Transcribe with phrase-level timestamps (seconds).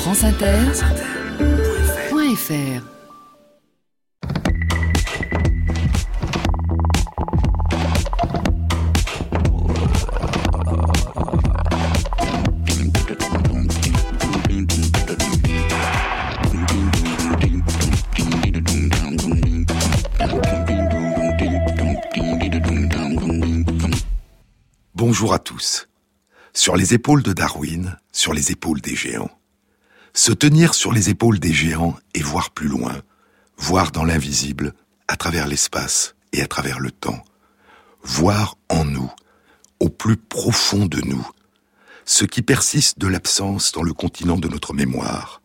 [0.00, 2.82] franceinter.fr
[24.94, 25.88] Bonjour à tous.
[26.54, 29.30] Sur les épaules de Darwin, sur les épaules des géants.
[30.12, 33.00] Se tenir sur les épaules des géants et voir plus loin,
[33.56, 34.74] voir dans l'invisible,
[35.08, 37.24] à travers l'espace et à travers le temps.
[38.02, 39.10] Voir en nous,
[39.78, 41.26] au plus profond de nous,
[42.04, 45.42] ce qui persiste de l'absence dans le continent de notre mémoire.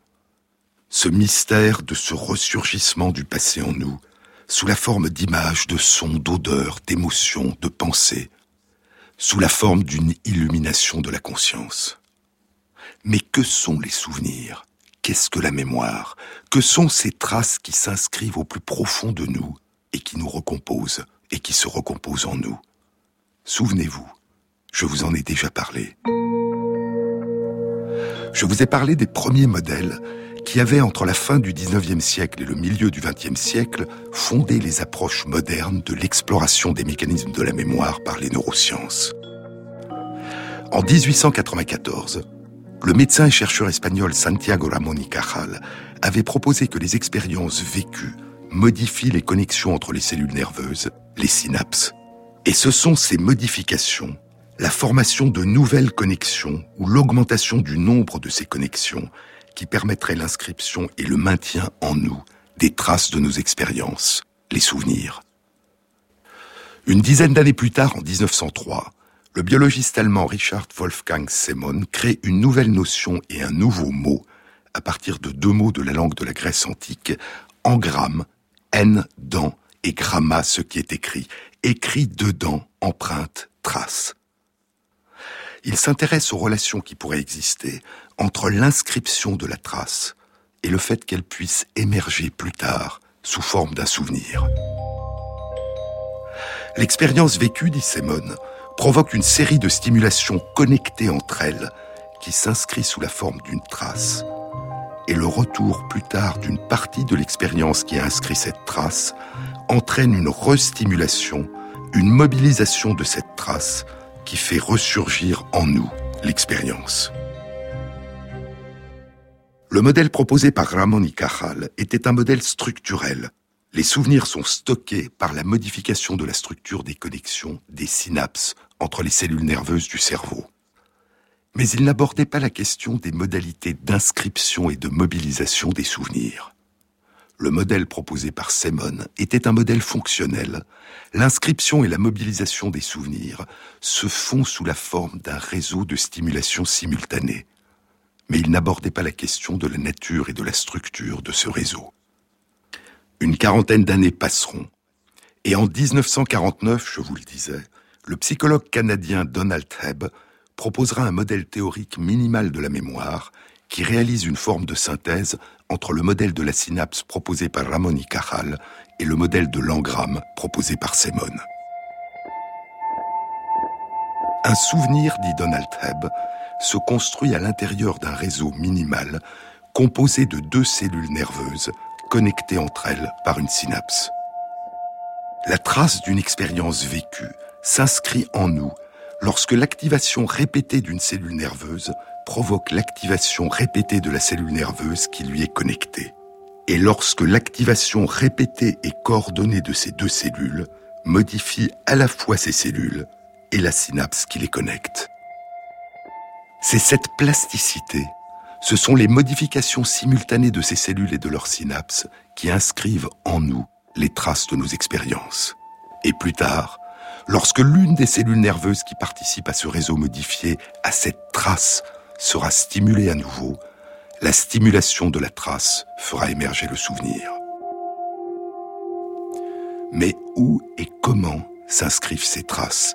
[0.89, 3.99] Ce mystère de ce ressurgissement du passé en nous,
[4.47, 8.29] sous la forme d'images, de sons, d'odeurs, d'émotions, de pensées,
[9.17, 11.99] sous la forme d'une illumination de la conscience.
[13.07, 14.65] Mais que sont les souvenirs?
[15.03, 16.15] Qu'est-ce que la mémoire?
[16.49, 19.55] Que sont ces traces qui s'inscrivent au plus profond de nous
[19.93, 22.59] et qui nous recomposent et qui se recomposent en nous?
[23.43, 24.07] Souvenez-vous,
[24.73, 25.95] je vous en ai déjà parlé.
[28.33, 29.99] Je vous ai parlé des premiers modèles
[30.43, 34.57] qui avaient, entre la fin du 19e siècle et le milieu du 20e siècle, fondé
[34.57, 39.13] les approches modernes de l'exploration des mécanismes de la mémoire par les neurosciences.
[40.71, 42.23] En 1894,
[42.85, 45.59] le médecin et chercheur espagnol Santiago Ramón y Cajal
[46.03, 48.13] avait proposé que les expériences vécues
[48.51, 51.93] modifient les connexions entre les cellules nerveuses, les synapses.
[52.45, 54.15] Et ce sont ces modifications,
[54.59, 59.09] la formation de nouvelles connexions ou l'augmentation du nombre de ces connexions
[59.55, 62.23] qui permettraient l'inscription et le maintien en nous
[62.59, 65.21] des traces de nos expériences, les souvenirs.
[66.85, 68.91] Une dizaine d'années plus tard, en 1903,
[69.35, 74.25] le biologiste allemand Richard Wolfgang Semon crée une nouvelle notion et un nouveau mot
[74.73, 77.11] à partir de deux mots de la langue de la Grèce antique,
[77.65, 78.23] engramme,
[78.71, 81.27] n dans et gramma ce qui est écrit,
[81.63, 84.15] écrit dedans, empreinte, trace.
[85.65, 87.81] Il s'intéresse aux relations qui pourraient exister
[88.17, 90.15] entre l'inscription de la trace
[90.63, 94.47] et le fait qu'elle puisse émerger plus tard sous forme d'un souvenir.
[96.77, 98.35] L'expérience vécue, dit Semon,
[98.77, 101.69] provoque une série de stimulations connectées entre elles
[102.21, 104.23] qui s'inscrit sous la forme d'une trace.
[105.07, 109.13] Et le retour plus tard d'une partie de l'expérience qui a inscrit cette trace
[109.69, 111.47] entraîne une restimulation,
[111.93, 113.85] une mobilisation de cette trace
[114.25, 115.89] qui fait ressurgir en nous
[116.23, 117.11] l'expérience.
[119.69, 123.29] Le modèle proposé par Ramon y Cajal était un modèle structurel
[123.75, 129.03] les souvenirs sont stockés par la modification de la structure des connexions, des synapses entre
[129.03, 130.45] les cellules nerveuses du cerveau.
[131.55, 136.53] Mais il n'abordait pas la question des modalités d'inscription et de mobilisation des souvenirs.
[137.37, 140.63] Le modèle proposé par Semon était un modèle fonctionnel.
[141.13, 143.45] L'inscription et la mobilisation des souvenirs
[143.81, 147.45] se font sous la forme d'un réseau de stimulation simultanée.
[148.29, 151.49] Mais il n'abordait pas la question de la nature et de la structure de ce
[151.49, 151.93] réseau.
[153.19, 154.67] Une quarantaine d'années passeront.
[155.43, 157.63] Et en 1949, je vous le disais,
[158.07, 160.05] le psychologue canadien Donald Hebb
[160.55, 163.31] proposera un modèle théorique minimal de la mémoire
[163.67, 165.37] qui réalise une forme de synthèse
[165.69, 168.59] entre le modèle de la synapse proposé par Ramon y Cajal
[168.99, 171.35] et le modèle de l'engramme proposé par Semon.
[174.43, 176.07] Un souvenir, dit Donald Hebb,
[176.61, 179.19] se construit à l'intérieur d'un réseau minimal
[179.73, 181.71] composé de deux cellules nerveuses
[182.11, 184.11] connectées entre elles par une synapse.
[185.47, 187.31] La trace d'une expérience vécue
[187.65, 188.71] s'inscrit en nous
[189.21, 191.91] lorsque l'activation répétée d'une cellule nerveuse
[192.25, 196.13] provoque l'activation répétée de la cellule nerveuse qui lui est connectée.
[196.67, 200.67] Et lorsque l'activation répétée et coordonnée de ces deux cellules
[201.03, 203.05] modifie à la fois ces cellules
[203.51, 205.09] et la synapse qui les connecte.
[206.61, 208.05] C'est cette plasticité
[208.65, 213.39] ce sont les modifications simultanées de ces cellules et de leurs synapses qui inscrivent en
[213.39, 213.63] nous
[213.95, 215.55] les traces de nos expériences.
[216.03, 216.79] Et plus tard,
[217.27, 221.83] lorsque l'une des cellules nerveuses qui participent à ce réseau modifié, à cette trace,
[222.17, 223.57] sera stimulée à nouveau,
[224.21, 227.31] la stimulation de la trace fera émerger le souvenir.
[229.91, 232.93] Mais où et comment s'inscrivent ces traces?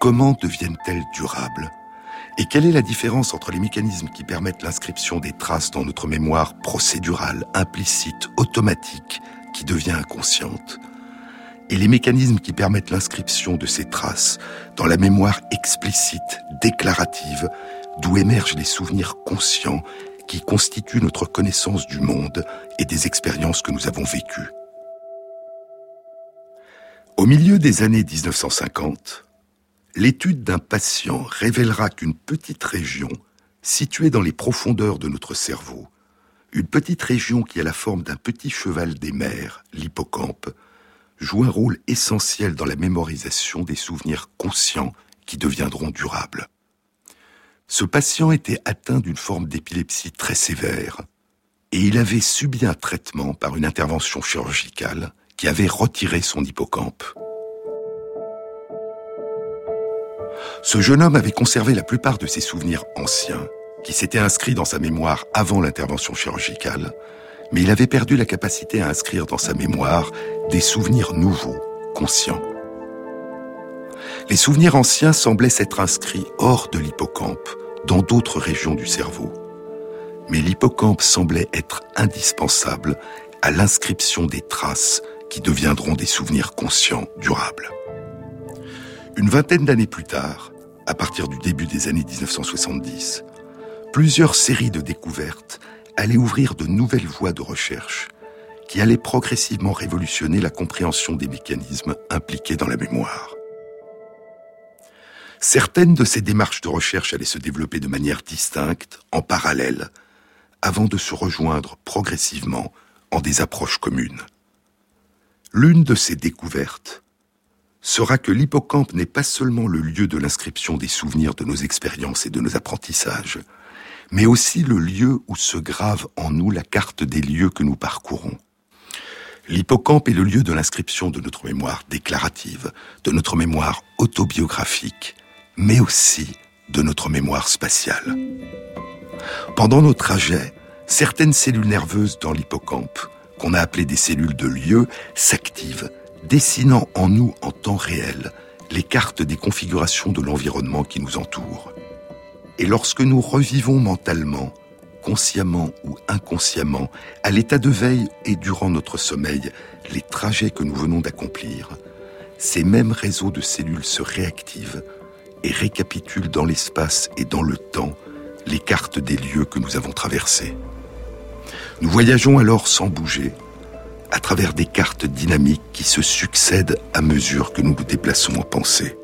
[0.00, 1.70] Comment deviennent-elles durables?
[2.38, 6.06] Et quelle est la différence entre les mécanismes qui permettent l'inscription des traces dans notre
[6.06, 9.20] mémoire procédurale, implicite, automatique,
[9.52, 10.78] qui devient inconsciente,
[11.72, 14.38] et les mécanismes qui permettent l'inscription de ces traces
[14.76, 16.20] dans la mémoire explicite,
[16.60, 17.48] déclarative,
[18.02, 19.82] d'où émergent les souvenirs conscients
[20.28, 22.44] qui constitue notre connaissance du monde
[22.78, 24.50] et des expériences que nous avons vécues.
[27.16, 29.24] Au milieu des années 1950,
[29.96, 33.08] l'étude d'un patient révélera qu'une petite région,
[33.62, 35.88] située dans les profondeurs de notre cerveau,
[36.52, 40.50] une petite région qui a la forme d'un petit cheval des mers, l'hippocampe,
[41.22, 44.92] joue un rôle essentiel dans la mémorisation des souvenirs conscients
[45.24, 46.48] qui deviendront durables.
[47.68, 51.02] Ce patient était atteint d'une forme d'épilepsie très sévère
[51.70, 57.04] et il avait subi un traitement par une intervention chirurgicale qui avait retiré son hippocampe.
[60.62, 63.46] Ce jeune homme avait conservé la plupart de ses souvenirs anciens,
[63.84, 66.92] qui s'étaient inscrits dans sa mémoire avant l'intervention chirurgicale,
[67.52, 70.10] mais il avait perdu la capacité à inscrire dans sa mémoire
[70.50, 71.60] des souvenirs nouveaux,
[71.94, 72.42] conscients.
[74.28, 77.48] Les souvenirs anciens semblaient s'être inscrits hors de l'hippocampe,
[77.86, 79.32] dans d'autres régions du cerveau.
[80.30, 82.98] Mais l'hippocampe semblait être indispensable
[83.42, 87.70] à l'inscription des traces qui deviendront des souvenirs conscients durables.
[89.16, 90.52] Une vingtaine d'années plus tard,
[90.86, 93.24] à partir du début des années 1970,
[93.92, 95.60] plusieurs séries de découvertes
[95.96, 98.08] allaient ouvrir de nouvelles voies de recherche
[98.68, 103.34] qui allaient progressivement révolutionner la compréhension des mécanismes impliqués dans la mémoire.
[105.40, 109.90] Certaines de ces démarches de recherche allaient se développer de manière distincte, en parallèle,
[110.62, 112.72] avant de se rejoindre progressivement
[113.10, 114.22] en des approches communes.
[115.52, 117.02] L'une de ces découvertes
[117.82, 122.24] sera que l'hippocampe n'est pas seulement le lieu de l'inscription des souvenirs de nos expériences
[122.24, 123.40] et de nos apprentissages,
[124.12, 127.76] mais aussi le lieu où se grave en nous la carte des lieux que nous
[127.76, 128.36] parcourons.
[129.48, 132.70] L'hippocampe est le lieu de l'inscription de notre mémoire déclarative,
[133.02, 135.16] de notre mémoire autobiographique,
[135.56, 136.32] mais aussi
[136.68, 138.16] de notre mémoire spatiale.
[139.56, 140.54] Pendant nos trajets,
[140.86, 143.00] certaines cellules nerveuses dans l'hippocampe,
[143.38, 145.90] qu'on a appelées des cellules de lieu, s'activent
[146.28, 148.30] dessinant en nous en temps réel
[148.70, 151.72] les cartes des configurations de l'environnement qui nous entoure.
[152.58, 154.52] Et lorsque nous revivons mentalement,
[155.02, 156.90] consciemment ou inconsciemment,
[157.22, 159.50] à l'état de veille et durant notre sommeil,
[159.92, 161.70] les trajets que nous venons d'accomplir,
[162.38, 164.82] ces mêmes réseaux de cellules se réactivent
[165.42, 167.96] et récapitulent dans l'espace et dans le temps
[168.46, 170.56] les cartes des lieux que nous avons traversés.
[171.80, 173.32] Nous voyageons alors sans bouger,
[174.10, 178.42] à travers des cartes dynamiques qui se succèdent à mesure que nous nous déplaçons en
[178.42, 178.96] pensée.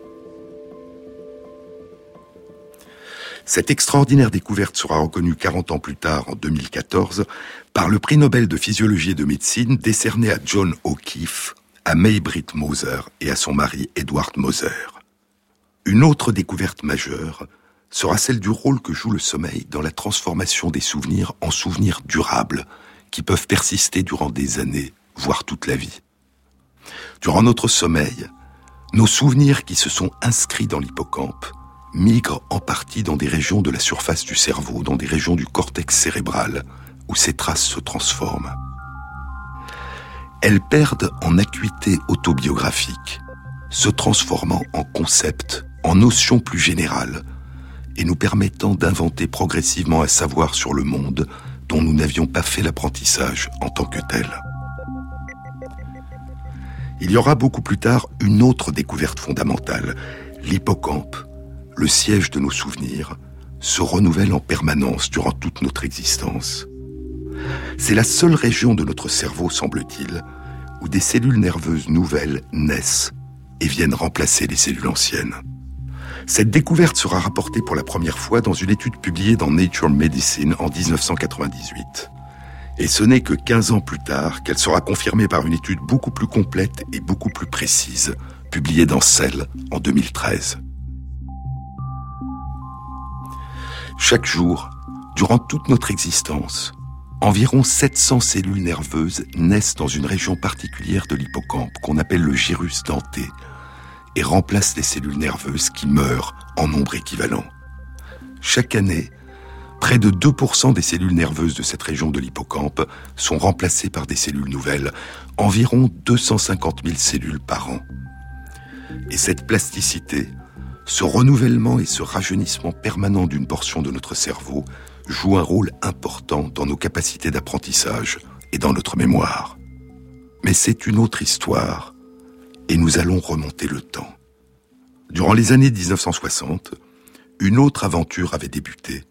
[3.48, 7.24] Cette extraordinaire découverte sera reconnue 40 ans plus tard, en 2014,
[7.72, 11.54] par le prix Nobel de physiologie et de médecine décerné à John O'Keefe,
[11.86, 14.68] à Maybrit Moser et à son mari Edward Moser.
[15.86, 17.46] Une autre découverte majeure
[17.88, 22.02] sera celle du rôle que joue le sommeil dans la transformation des souvenirs en souvenirs
[22.04, 22.66] durables,
[23.10, 26.02] qui peuvent persister durant des années, voire toute la vie.
[27.22, 28.28] Durant notre sommeil,
[28.92, 31.46] nos souvenirs qui se sont inscrits dans l'hippocampe
[31.94, 35.46] migrent en partie dans des régions de la surface du cerveau, dans des régions du
[35.46, 36.64] cortex cérébral,
[37.08, 38.54] où ces traces se transforment.
[40.42, 43.20] Elles perdent en acuité autobiographique,
[43.70, 47.22] se transformant en concepts, en notions plus générales,
[47.96, 51.26] et nous permettant d'inventer progressivement un savoir sur le monde
[51.68, 54.28] dont nous n'avions pas fait l'apprentissage en tant que tel.
[57.00, 59.94] Il y aura beaucoup plus tard une autre découverte fondamentale.
[60.42, 61.16] L'hippocampe,
[61.78, 63.16] le siège de nos souvenirs,
[63.60, 66.66] se renouvelle en permanence durant toute notre existence.
[67.78, 70.24] C'est la seule région de notre cerveau, semble-t-il,
[70.82, 73.12] où des cellules nerveuses nouvelles naissent
[73.60, 75.34] et viennent remplacer les cellules anciennes.
[76.26, 80.56] Cette découverte sera rapportée pour la première fois dans une étude publiée dans Nature Medicine
[80.58, 82.10] en 1998.
[82.78, 86.10] Et ce n'est que 15 ans plus tard qu'elle sera confirmée par une étude beaucoup
[86.10, 88.14] plus complète et beaucoup plus précise,
[88.50, 90.58] publiée dans Cell en 2013.
[93.98, 94.70] Chaque jour,
[95.16, 96.72] durant toute notre existence,
[97.20, 102.84] environ 700 cellules nerveuses naissent dans une région particulière de l'hippocampe qu'on appelle le gyrus
[102.84, 103.28] denté
[104.16, 107.44] et remplacent les cellules nerveuses qui meurent en nombre équivalent.
[108.40, 109.10] Chaque année,
[109.80, 112.84] Près de 2% des cellules nerveuses de cette région de l'hippocampe
[113.16, 114.90] sont remplacées par des cellules nouvelles,
[115.36, 117.80] environ 250 000 cellules par an.
[119.10, 120.28] Et cette plasticité,
[120.88, 124.64] ce renouvellement et ce rajeunissement permanent d'une portion de notre cerveau
[125.06, 128.18] jouent un rôle important dans nos capacités d'apprentissage
[128.52, 129.58] et dans notre mémoire.
[130.44, 131.94] Mais c'est une autre histoire,
[132.70, 134.14] et nous allons remonter le temps.
[135.10, 136.74] Durant les années 1960,
[137.40, 139.04] une autre aventure avait débuté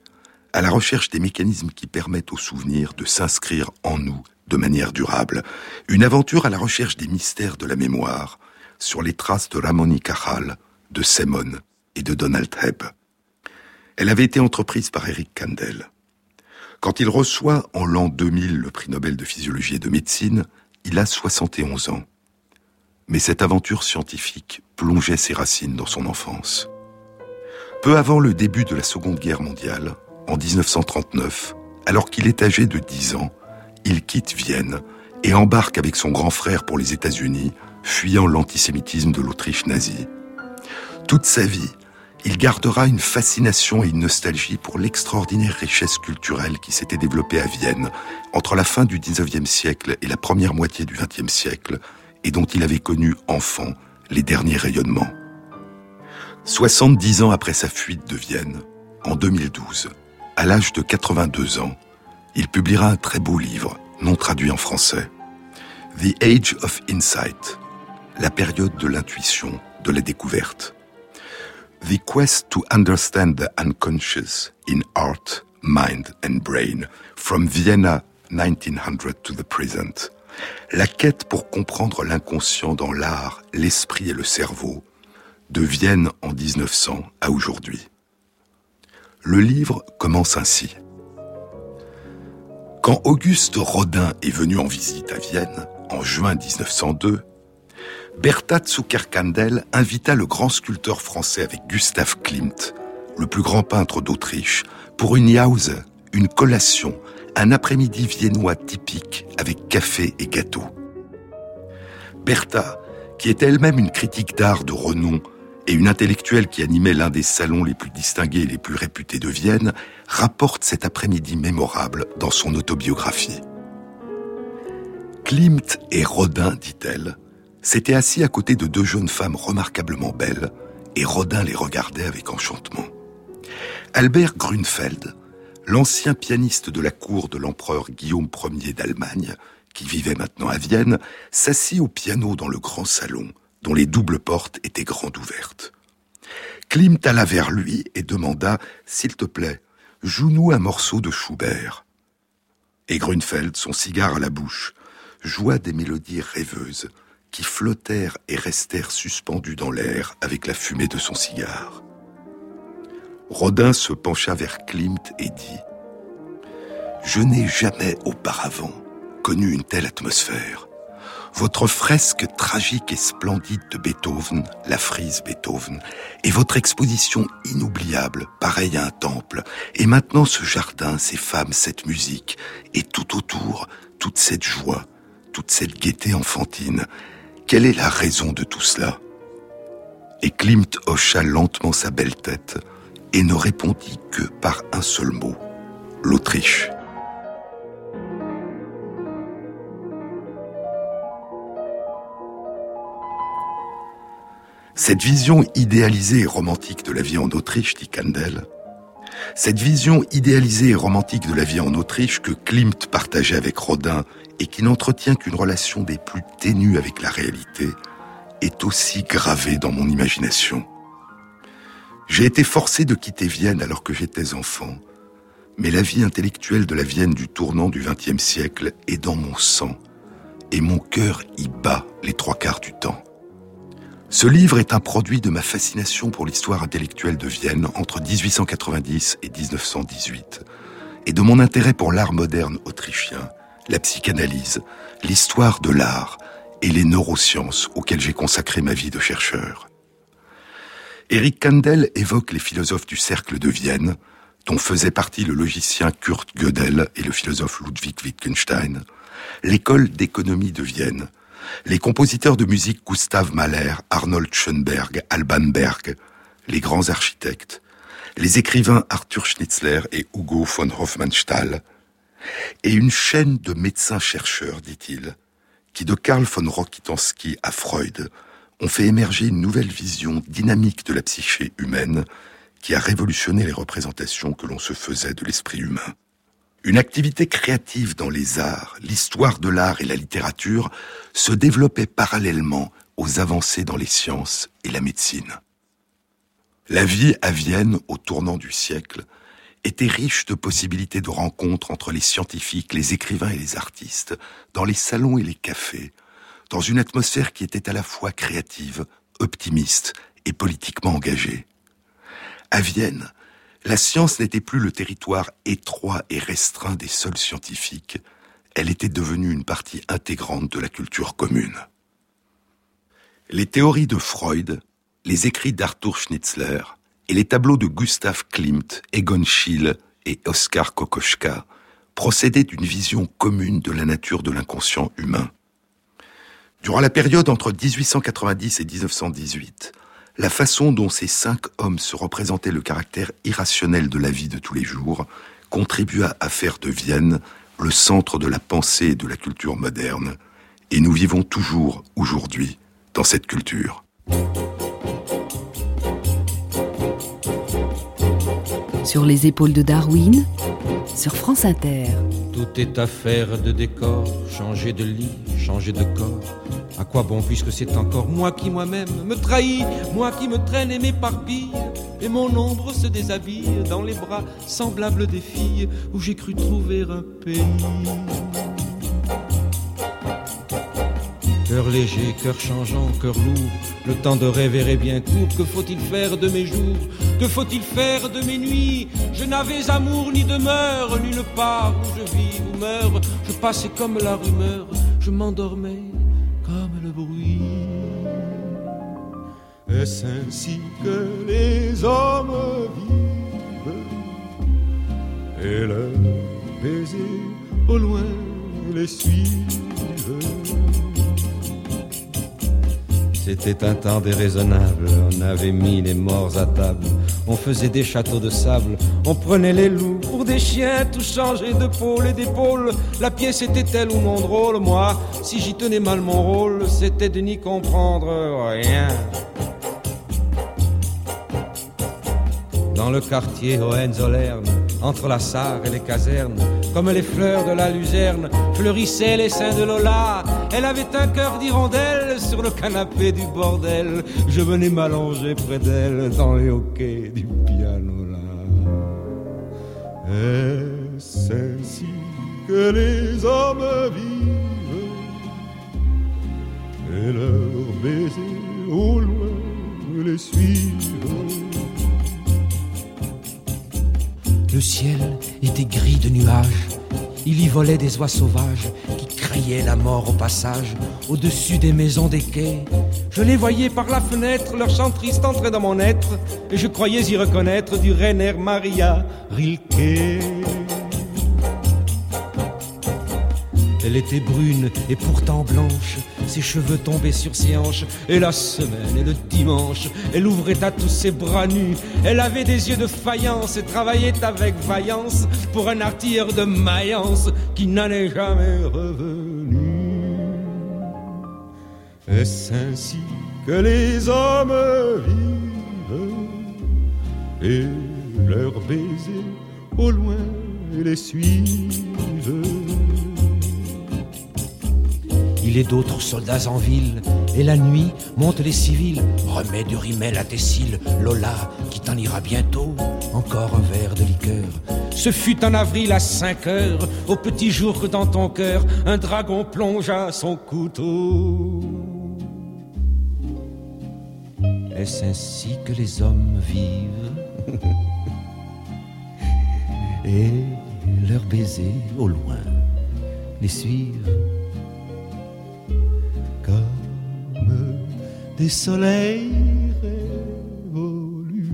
[0.54, 4.94] à la recherche des mécanismes qui permettent au souvenir de s'inscrire en nous de manière
[4.94, 5.44] durable.
[5.90, 8.40] Une aventure à la recherche des mystères de la mémoire
[8.80, 10.02] sur les traces de Ramon y
[10.90, 11.60] de Simon
[11.98, 12.84] et de Donald Hebb.
[13.98, 15.90] Elle avait été entreprise par Eric Kandel.
[16.80, 20.44] Quand il reçoit en l'an 2000 le prix Nobel de physiologie et de médecine,
[20.86, 22.04] il a 71 ans.
[23.08, 26.70] Mais cette aventure scientifique plongeait ses racines dans son enfance.
[27.82, 29.96] Peu avant le début de la Seconde Guerre mondiale,
[30.28, 33.32] en 1939, alors qu'il est âgé de 10 ans,
[33.86, 34.82] il quitte Vienne
[35.24, 40.08] et embarque avec son grand frère pour les États-Unis, fuyant l'antisémitisme de l'Autriche nazie.
[41.08, 41.72] Toute sa vie,
[42.26, 47.46] il gardera une fascination et une nostalgie pour l'extraordinaire richesse culturelle qui s'était développée à
[47.46, 47.90] Vienne
[48.34, 51.80] entre la fin du XIXe siècle et la première moitié du XXe siècle,
[52.24, 53.74] et dont il avait connu enfant
[54.10, 55.10] les derniers rayonnements.
[56.44, 58.62] 70 ans après sa fuite de Vienne,
[59.04, 59.90] en 2012,
[60.36, 61.78] à l'âge de 82 ans,
[62.36, 65.10] il publiera un très beau livre, non traduit en français.
[66.00, 67.58] The Age of Insight,
[68.20, 70.77] la période de l'intuition, de la découverte.
[71.82, 79.34] The Quest to Understand the Unconscious in Art, Mind and Brain, from Vienna 1900 to
[79.34, 80.12] the present.
[80.74, 84.84] La quête pour comprendre l'inconscient dans l'art, l'esprit et le cerveau,
[85.50, 87.90] de Vienne en 1900 à aujourd'hui.
[89.24, 90.76] Le livre commence ainsi.
[92.82, 97.22] Quand Auguste Rodin est venu en visite à Vienne, en juin 1902,
[98.18, 102.74] Bertha Zucker-Kandel invita le grand sculpteur français avec Gustav Klimt,
[103.16, 104.64] le plus grand peintre d'Autriche,
[104.98, 105.84] pour une Jause,
[106.14, 107.00] une collation,
[107.36, 110.64] un après-midi viennois typique avec café et gâteau.
[112.26, 112.80] Bertha,
[113.20, 115.22] qui était elle-même une critique d'art de renom,
[115.68, 119.20] et une intellectuelle qui animait l'un des salons les plus distingués et les plus réputés
[119.20, 119.74] de Vienne,
[120.08, 123.42] rapporte cet après-midi mémorable dans son autobiographie.
[125.24, 127.18] Klimt et Rodin, dit-elle,
[127.68, 130.52] s'étaient assis à côté de deux jeunes femmes remarquablement belles,
[130.96, 132.86] et Rodin les regardait avec enchantement.
[133.94, 135.14] Albert Grunfeld,
[135.66, 139.36] l'ancien pianiste de la cour de l'empereur Guillaume Ier d'Allemagne,
[139.74, 140.98] qui vivait maintenant à Vienne,
[141.30, 143.34] s'assit au piano dans le grand salon,
[143.64, 145.74] dont les doubles portes étaient grandes ouvertes.
[146.70, 149.62] Klimt alla vers lui et demanda S'il te plaît,
[150.04, 151.86] joue-nous un morceau de Schubert.
[152.88, 154.74] Et Grunfeld, son cigare à la bouche,
[155.22, 156.88] joua des mélodies rêveuses
[157.32, 161.84] qui flottèrent et restèrent suspendues dans l'air avec la fumée de son cigare.
[163.30, 165.60] Rodin se pencha vers Klimt et dit
[167.04, 168.74] Je n'ai jamais auparavant
[169.24, 170.68] connu une telle atmosphère.
[171.34, 175.82] Votre fresque tragique et splendide de Beethoven, la frise Beethoven,
[176.24, 179.44] et votre exposition inoubliable, pareille à un temple,
[179.76, 182.38] et maintenant ce jardin, ces femmes, cette musique,
[182.74, 183.68] et tout autour,
[184.00, 184.86] toute cette joie,
[185.34, 186.88] toute cette gaieté enfantine.
[187.48, 189.00] Quelle est la raison de tout cela?
[190.22, 192.58] Et Klimt hocha lentement sa belle tête
[193.14, 195.34] et ne répondit que par un seul mot,
[196.04, 196.70] l'Autriche.
[204.76, 208.44] Cette vision idéalisée et romantique de la vie en Autriche, dit Kandel,
[209.36, 214.04] cette vision idéalisée et romantique de la vie en Autriche que Klimt partageait avec Rodin
[214.40, 217.68] et qui n'entretient qu'une relation des plus ténues avec la réalité,
[218.42, 220.66] est aussi gravée dans mon imagination.
[222.08, 224.78] J'ai été forcé de quitter Vienne alors que j'étais enfant,
[225.58, 229.36] mais la vie intellectuelle de la Vienne du tournant du XXe siècle est dans mon
[229.36, 229.78] sang,
[230.52, 233.04] et mon cœur y bat les trois quarts du temps.
[234.10, 239.18] Ce livre est un produit de ma fascination pour l'histoire intellectuelle de Vienne entre 1890
[239.22, 240.46] et 1918,
[241.06, 243.30] et de mon intérêt pour l'art moderne autrichien,
[243.68, 244.62] la psychanalyse,
[245.04, 246.18] l'histoire de l'art
[246.62, 249.68] et les neurosciences auxquelles j'ai consacré ma vie de chercheur.
[251.10, 253.98] Eric Kandel évoque les philosophes du cercle de Vienne,
[254.46, 258.84] dont faisaient partie le logicien Kurt Gödel et le philosophe Ludwig Wittgenstein,
[259.44, 261.10] l'école d'économie de Vienne,
[261.66, 265.96] les compositeurs de musique Gustav Mahler, Arnold Schoenberg, Alban Berg,
[266.48, 267.62] les grands architectes,
[268.18, 271.62] les écrivains Arthur Schnitzler et Hugo von Hofmannsthal,
[272.64, 275.16] et une chaîne de médecins-chercheurs, dit-il,
[275.74, 278.10] qui de Karl von Rokitansky à Freud
[278.60, 282.06] ont fait émerger une nouvelle vision dynamique de la psyché humaine
[282.62, 285.94] qui a révolutionné les représentations que l'on se faisait de l'esprit humain.
[286.68, 290.70] Une activité créative dans les arts, l'histoire de l'art et la littérature
[291.14, 295.40] se développait parallèlement aux avancées dans les sciences et la médecine.
[296.68, 299.06] La vie à Vienne au tournant du siècle
[299.64, 304.18] était riche de possibilités de rencontres entre les scientifiques, les écrivains et les artistes,
[304.54, 305.94] dans les salons et les cafés,
[306.50, 308.86] dans une atmosphère qui était à la fois créative,
[309.22, 309.94] optimiste
[310.26, 311.48] et politiquement engagée.
[312.52, 313.10] À Vienne,
[313.68, 317.98] la science n'était plus le territoire étroit et restreint des seuls scientifiques,
[318.56, 321.58] elle était devenue une partie intégrante de la culture commune.
[323.30, 324.62] Les théories de Freud,
[325.04, 326.62] les écrits d'Arthur Schnitzler
[327.10, 331.46] et les tableaux de Gustav Klimt, Egon Schiele et Oskar Kokoschka
[331.94, 335.30] procédaient d'une vision commune de la nature de l'inconscient humain.
[336.64, 339.74] Durant la période entre 1890 et 1918,
[340.18, 344.40] la façon dont ces cinq hommes se représentaient le caractère irrationnel de la vie de
[344.40, 345.06] tous les jours
[345.50, 347.20] contribua à faire de Vienne
[347.60, 350.16] le centre de la pensée et de la culture moderne,
[350.72, 352.58] et nous vivons toujours, aujourd'hui,
[352.94, 353.84] dans cette culture.
[358.84, 360.26] Sur les épaules de Darwin,
[360.96, 361.88] sur France Inter.
[362.34, 365.12] Tout est affaire de décor, changer de lit,
[365.48, 366.28] changer de corps.
[366.78, 369.64] À quoi bon puisque c'est encore moi qui moi-même me trahis,
[369.94, 371.52] moi qui me traîne et m'éparpille,
[372.02, 376.82] et mon ombre se déshabille dans les bras semblables des filles où j'ai cru trouver
[376.82, 377.56] un pays.
[381.48, 383.52] Cœur léger, cœur changeant, cœur lourd,
[383.86, 385.30] le temps de rêver est bien court.
[385.38, 386.82] Que faut-il faire de mes jours?
[387.22, 388.90] Que faut-il faire de mes nuits?
[389.14, 393.00] Je n'avais amour ni demeure, nulle part où je vis ou meurs.
[393.28, 394.68] Je passais comme la rumeur,
[395.08, 395.84] je m'endormais
[396.46, 397.40] comme le bruit.
[399.70, 403.74] Est-ce ainsi que les hommes vivent?
[405.42, 406.02] Et leurs
[406.62, 407.24] baisers
[407.70, 408.10] au loin
[408.76, 409.48] les suivent
[413.28, 416.86] c'était un temps déraisonnable, on avait mis les morts à table,
[417.28, 421.54] on faisait des châteaux de sable, on prenait les loups pour des chiens, tout changé
[421.54, 422.72] de pôle et d'épaule.
[423.02, 427.20] La pièce était-elle ou non drôle Moi, si j'y tenais mal mon rôle, c'était de
[427.20, 428.08] n'y comprendre
[428.50, 428.88] rien.
[432.76, 434.46] Dans le quartier Hohenzollern,
[434.82, 436.40] entre la Sarre et les casernes,
[436.74, 440.24] comme les fleurs de la luzerne, fleurissaient les seins de Lola.
[440.54, 444.04] Elle avait un cœur d'hirondelle sur le canapé du bordel.
[444.28, 448.18] Je venais m'allonger près d'elle dans les hoquets du piano là.
[450.10, 451.86] Est-ce ainsi
[452.48, 453.64] que les hommes
[453.96, 454.16] vivent?
[456.94, 459.34] Et leurs baisers au loin
[460.06, 460.74] les suivent?
[464.54, 466.77] Le ciel était gris de nuages.
[467.30, 470.78] Il y volait des oies sauvages qui criaient la mort au passage
[471.10, 472.64] au-dessus des maisons des quais.
[473.12, 476.18] Je les voyais par la fenêtre, leur chant triste entrait dans mon être
[476.50, 480.67] et je croyais y reconnaître du Rainer Maria Rilke.
[483.88, 488.98] Elle était brune et pourtant blanche, ses cheveux tombaient sur ses hanches, et la semaine
[488.98, 491.78] et le dimanche, elle ouvrait à tous ses bras nus.
[492.04, 497.30] Elle avait des yeux de faïence et travaillait avec vaillance pour un artilleur de Mayence
[497.56, 499.56] qui n'en est jamais revenu.
[502.10, 503.00] Est-ce ainsi
[503.46, 504.52] que les hommes
[505.08, 506.04] vivent
[507.42, 507.66] et
[508.28, 509.24] leurs baisers
[509.78, 510.18] au loin
[510.74, 511.72] les suivent?
[515.48, 517.02] Il est d'autres soldats en ville,
[517.38, 519.02] et la nuit montent les civils.
[519.28, 522.76] Remets du rimel à tes cils, Lola, qui t'en ira bientôt.
[523.14, 524.44] Encore un verre de liqueur.
[524.92, 528.98] Ce fut en avril à 5 heures, au petit jour que dans ton cœur, un
[528.98, 531.62] dragon plongea son couteau.
[534.76, 537.14] Est-ce ainsi que les hommes vivent
[540.06, 540.30] Et
[541.10, 542.38] leurs baisers au loin
[543.42, 544.10] les suivent
[548.38, 549.32] des soleils
[549.82, 551.50] révolus.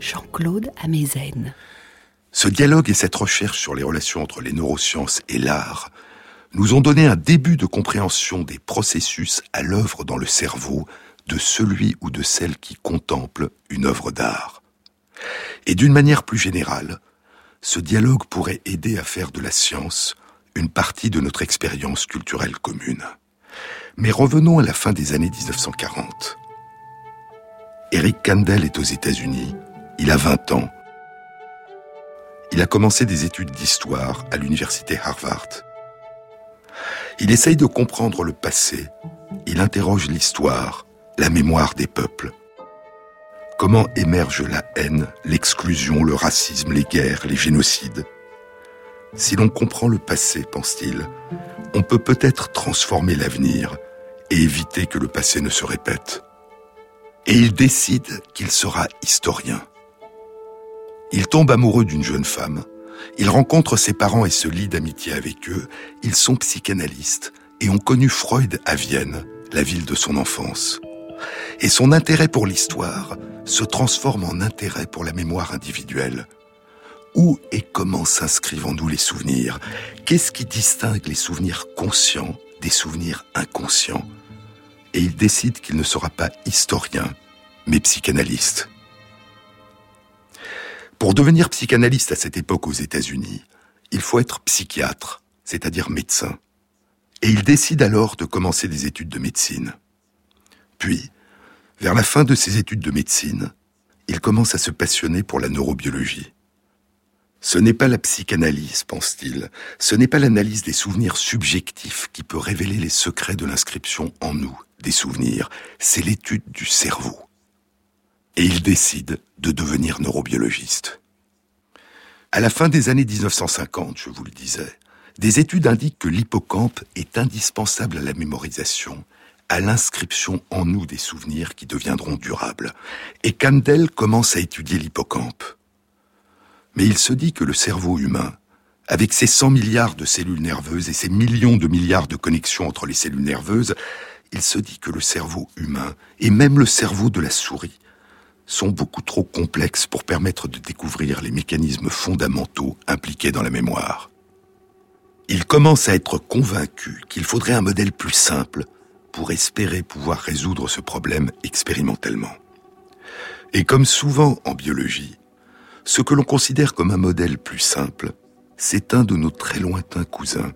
[0.00, 1.54] Jean-Claude Amezen.
[2.32, 5.90] Ce dialogue et cette recherche sur les relations entre les neurosciences et l'art
[6.52, 10.84] nous ont donné un début de compréhension des processus à l'œuvre dans le cerveau
[11.28, 14.57] de celui ou de celle qui contemple une œuvre d'art.
[15.68, 16.98] Et d'une manière plus générale,
[17.60, 20.16] ce dialogue pourrait aider à faire de la science
[20.54, 23.04] une partie de notre expérience culturelle commune.
[23.98, 26.38] Mais revenons à la fin des années 1940.
[27.92, 29.54] Eric Kandel est aux États-Unis,
[29.98, 30.70] il a 20 ans.
[32.50, 35.48] Il a commencé des études d'histoire à l'université Harvard.
[37.20, 38.88] Il essaye de comprendre le passé,
[39.46, 40.86] il interroge l'histoire,
[41.18, 42.32] la mémoire des peuples.
[43.58, 48.04] Comment émerge la haine, l'exclusion, le racisme, les guerres, les génocides?
[49.16, 51.08] Si l'on comprend le passé, pense-t-il,
[51.74, 53.76] on peut peut-être transformer l'avenir
[54.30, 56.22] et éviter que le passé ne se répète.
[57.26, 59.60] Et il décide qu'il sera historien.
[61.10, 62.62] Il tombe amoureux d'une jeune femme,
[63.18, 65.66] il rencontre ses parents et se lie d'amitié avec eux,
[66.04, 70.80] ils sont psychanalystes et ont connu Freud à Vienne, la ville de son enfance.
[71.60, 76.26] Et son intérêt pour l'histoire se transforme en intérêt pour la mémoire individuelle.
[77.14, 79.58] Où et comment s'inscrivent en nous les souvenirs?
[80.04, 84.06] Qu'est-ce qui distingue les souvenirs conscients des souvenirs inconscients?
[84.94, 87.12] Et il décide qu'il ne sera pas historien,
[87.66, 88.68] mais psychanalyste.
[90.98, 93.44] Pour devenir psychanalyste à cette époque aux États-Unis,
[93.90, 96.38] il faut être psychiatre, c'est-à-dire médecin.
[97.22, 99.74] Et il décide alors de commencer des études de médecine.
[100.78, 101.10] Puis,
[101.80, 103.52] vers la fin de ses études de médecine,
[104.08, 106.32] il commence à se passionner pour la neurobiologie.
[107.40, 112.38] Ce n'est pas la psychanalyse, pense-t-il, ce n'est pas l'analyse des souvenirs subjectifs qui peut
[112.38, 117.28] révéler les secrets de l'inscription en nous des souvenirs, c'est l'étude du cerveau
[118.38, 121.00] et il décide de devenir neurobiologiste.
[122.30, 124.72] À la fin des années 1950, je vous le disais,
[125.18, 129.04] des études indiquent que l'hippocampe est indispensable à la mémorisation,
[129.48, 132.74] à l'inscription en nous des souvenirs qui deviendront durables.
[133.24, 135.44] Et Kandel commence à étudier l'hippocampe.
[136.76, 138.36] Mais il se dit que le cerveau humain,
[138.86, 142.86] avec ses 100 milliards de cellules nerveuses et ses millions de milliards de connexions entre
[142.86, 143.74] les cellules nerveuses,
[144.32, 147.78] il se dit que le cerveau humain, et même le cerveau de la souris,
[148.46, 154.10] sont beaucoup trop complexes pour permettre de découvrir les mécanismes fondamentaux impliqués dans la mémoire.
[155.28, 158.64] Il commence à être convaincu qu'il faudrait un modèle plus simple
[159.12, 162.32] pour espérer pouvoir résoudre ce problème expérimentalement.
[163.52, 165.16] Et comme souvent en biologie,
[165.84, 168.12] ce que l'on considère comme un modèle plus simple,
[168.56, 170.52] c'est un de nos très lointains cousins,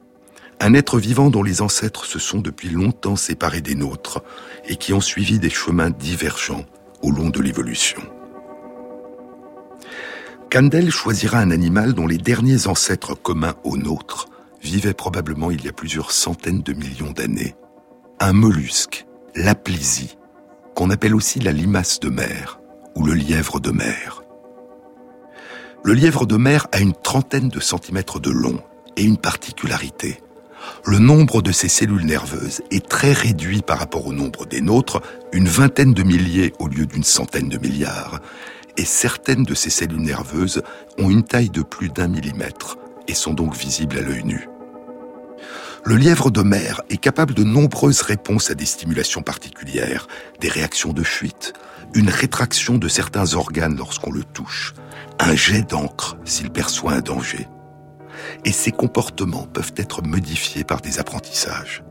[0.61, 4.23] un être vivant dont les ancêtres se sont depuis longtemps séparés des nôtres
[4.65, 6.67] et qui ont suivi des chemins divergents
[7.03, 8.03] au long de l'évolution.
[10.51, 14.29] Kandel choisira un animal dont les derniers ancêtres communs aux nôtres
[14.62, 17.55] vivaient probablement il y a plusieurs centaines de millions d'années.
[18.25, 19.05] Un mollusque,
[19.35, 20.17] l'aplysie,
[20.77, 22.61] qu'on appelle aussi la limace de mer
[22.95, 24.23] ou le lièvre de mer.
[25.83, 28.61] Le lièvre de mer a une trentaine de centimètres de long
[28.97, 30.21] et une particularité
[30.87, 35.03] le nombre de ces cellules nerveuses est très réduit par rapport au nombre des nôtres,
[35.33, 38.21] une vingtaine de milliers au lieu d'une centaine de milliards,
[38.77, 40.63] et certaines de ces cellules nerveuses
[40.99, 44.49] ont une taille de plus d'un millimètre et sont donc visibles à l'œil nu.
[45.85, 50.07] Le lièvre de mer est capable de nombreuses réponses à des stimulations particulières,
[50.40, 51.55] des réactions de fuite,
[51.95, 54.75] une rétraction de certains organes lorsqu'on le touche,
[55.18, 57.49] un jet d'encre s'il perçoit un danger
[58.45, 61.83] et ces comportements peuvent être modifiés par des apprentissages.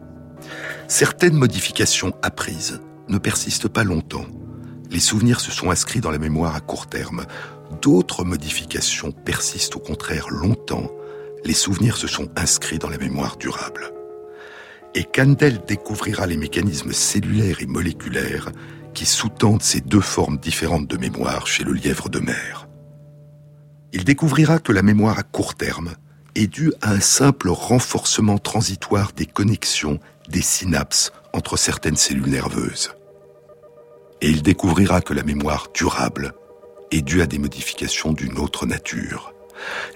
[0.88, 4.25] Certaines modifications apprises ne persistent pas longtemps.
[4.89, 7.25] Les souvenirs se sont inscrits dans la mémoire à court terme.
[7.82, 10.89] D'autres modifications persistent au contraire longtemps.
[11.43, 13.91] Les souvenirs se sont inscrits dans la mémoire durable.
[14.93, 18.51] Et Kandel découvrira les mécanismes cellulaires et moléculaires
[18.93, 22.67] qui sous-tendent ces deux formes différentes de mémoire chez le lièvre de mer.
[23.93, 25.91] Il découvrira que la mémoire à court terme
[26.36, 29.99] est dû à un simple renforcement transitoire des connexions,
[30.30, 32.91] des synapses entre certaines cellules nerveuses.
[34.21, 36.34] Et il découvrira que la mémoire durable
[36.91, 39.34] est due à des modifications d'une autre nature.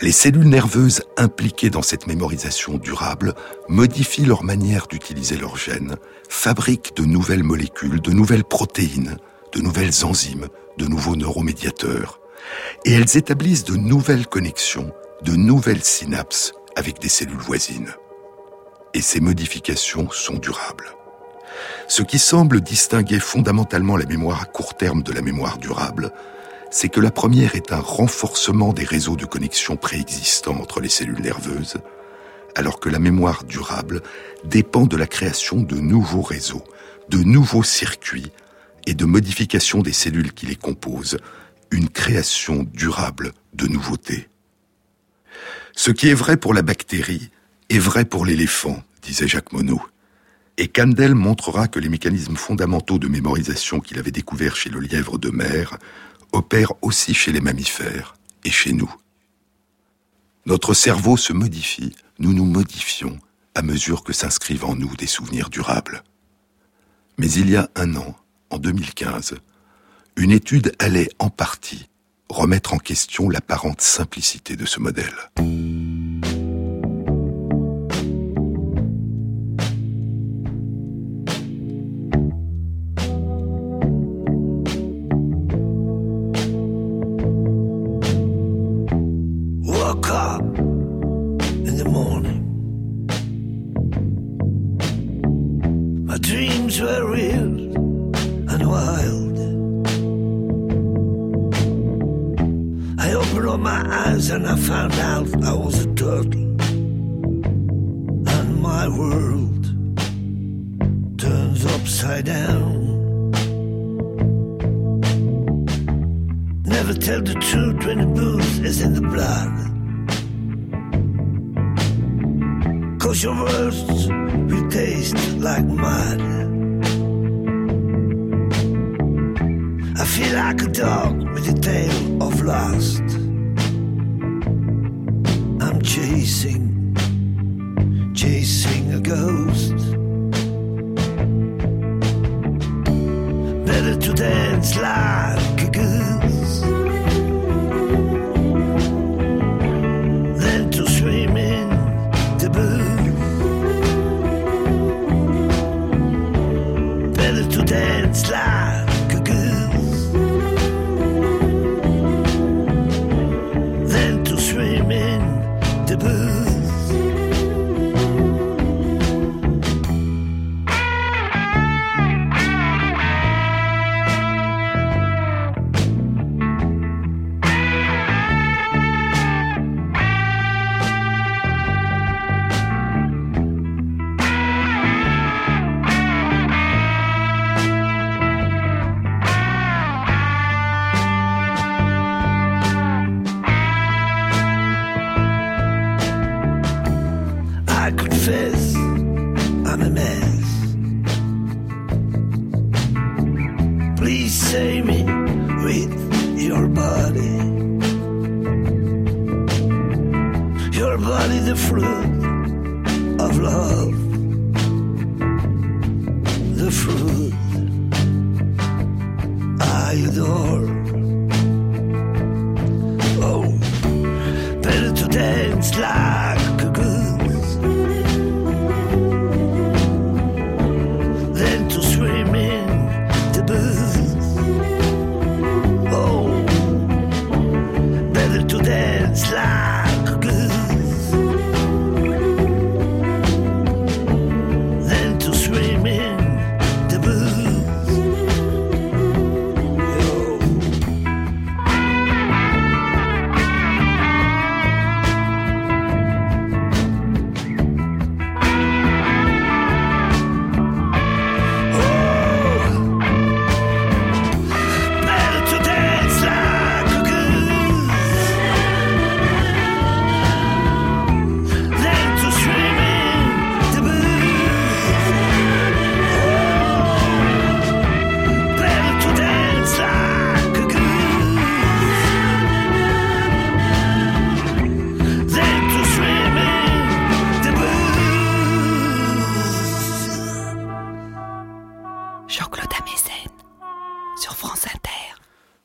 [0.02, 3.34] Les cellules nerveuses impliquées dans cette mémorisation durable
[3.68, 5.96] modifient leur manière d'utiliser leurs gènes,
[6.30, 9.18] fabriquent de nouvelles molécules, de nouvelles protéines,
[9.54, 10.48] de nouvelles enzymes,
[10.78, 12.20] de nouveaux neuromédiateurs,
[12.84, 17.94] et elles établissent de nouvelles connexions de nouvelles synapses avec des cellules voisines.
[18.94, 20.92] Et ces modifications sont durables.
[21.88, 26.12] Ce qui semble distinguer fondamentalement la mémoire à court terme de la mémoire durable,
[26.72, 31.22] c'est que la première est un renforcement des réseaux de connexion préexistants entre les cellules
[31.22, 31.78] nerveuses,
[32.56, 34.02] alors que la mémoire durable
[34.44, 36.64] dépend de la création de nouveaux réseaux,
[37.10, 38.32] de nouveaux circuits
[38.88, 41.18] et de modification des cellules qui les composent,
[41.72, 44.30] une création durable de nouveautés.
[45.76, 47.30] Ce qui est vrai pour la bactérie
[47.70, 49.80] est vrai pour l'éléphant, disait Jacques Monod.
[50.58, 55.18] Et Kandel montrera que les mécanismes fondamentaux de mémorisation qu'il avait découverts chez le lièvre
[55.18, 55.78] de mer
[56.36, 58.94] opèrent aussi chez les mammifères et chez nous.
[60.46, 63.20] Notre cerveau se modifie, nous nous modifions,
[63.56, 66.04] à mesure que s'inscrivent en nous des souvenirs durables.
[67.18, 68.16] Mais il y a un an,
[68.50, 69.36] en 2015,
[70.18, 71.90] une étude allait en partie
[72.30, 75.16] remettre en question l'apparente simplicité de ce modèle.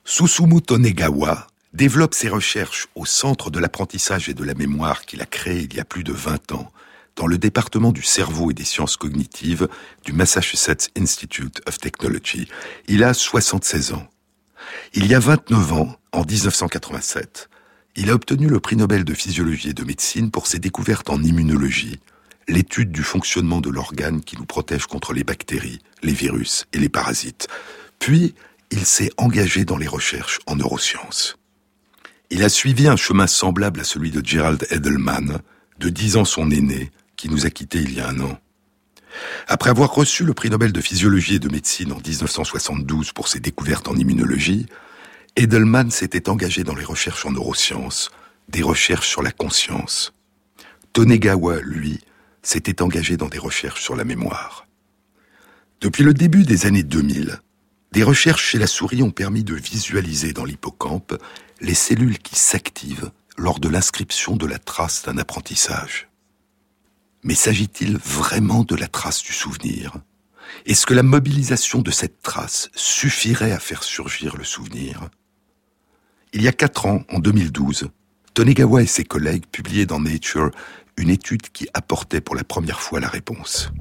[0.03, 5.25] Susumu Tonegawa développe ses recherches au Centre de l'apprentissage et de la mémoire qu'il a
[5.25, 6.71] créé il y a plus de 20 ans
[7.15, 9.67] dans le département du cerveau et des sciences cognitives
[10.03, 12.47] du Massachusetts Institute of Technology.
[12.87, 14.07] Il a 76 ans.
[14.93, 17.49] Il y a 29 ans, en 1987,
[17.95, 21.21] il a obtenu le prix Nobel de physiologie et de médecine pour ses découvertes en
[21.21, 21.99] immunologie,
[22.47, 26.89] l'étude du fonctionnement de l'organe qui nous protège contre les bactéries, les virus et les
[26.89, 27.47] parasites.
[27.99, 28.35] Puis,
[28.71, 31.37] il s'est engagé dans les recherches en neurosciences.
[32.29, 35.39] Il a suivi un chemin semblable à celui de Gerald Edelman,
[35.79, 38.39] de dix ans son aîné, qui nous a quittés il y a un an.
[39.47, 43.41] Après avoir reçu le prix Nobel de physiologie et de médecine en 1972 pour ses
[43.41, 44.65] découvertes en immunologie,
[45.35, 48.09] Edelman s'était engagé dans les recherches en neurosciences,
[48.47, 50.13] des recherches sur la conscience.
[50.93, 51.99] Tonegawa, lui,
[52.41, 54.67] s'était engagé dans des recherches sur la mémoire.
[55.79, 57.39] Depuis le début des années 2000,
[57.91, 61.21] des recherches chez la souris ont permis de visualiser dans l'hippocampe
[61.59, 66.07] les cellules qui s'activent lors de l'inscription de la trace d'un apprentissage.
[67.23, 69.95] Mais s'agit-il vraiment de la trace du souvenir?
[70.65, 75.09] Est-ce que la mobilisation de cette trace suffirait à faire surgir le souvenir?
[76.33, 77.89] Il y a quatre ans, en 2012,
[78.33, 80.51] Tonegawa et ses collègues publiaient dans Nature
[81.01, 83.71] une étude qui apportait pour la première fois la réponse.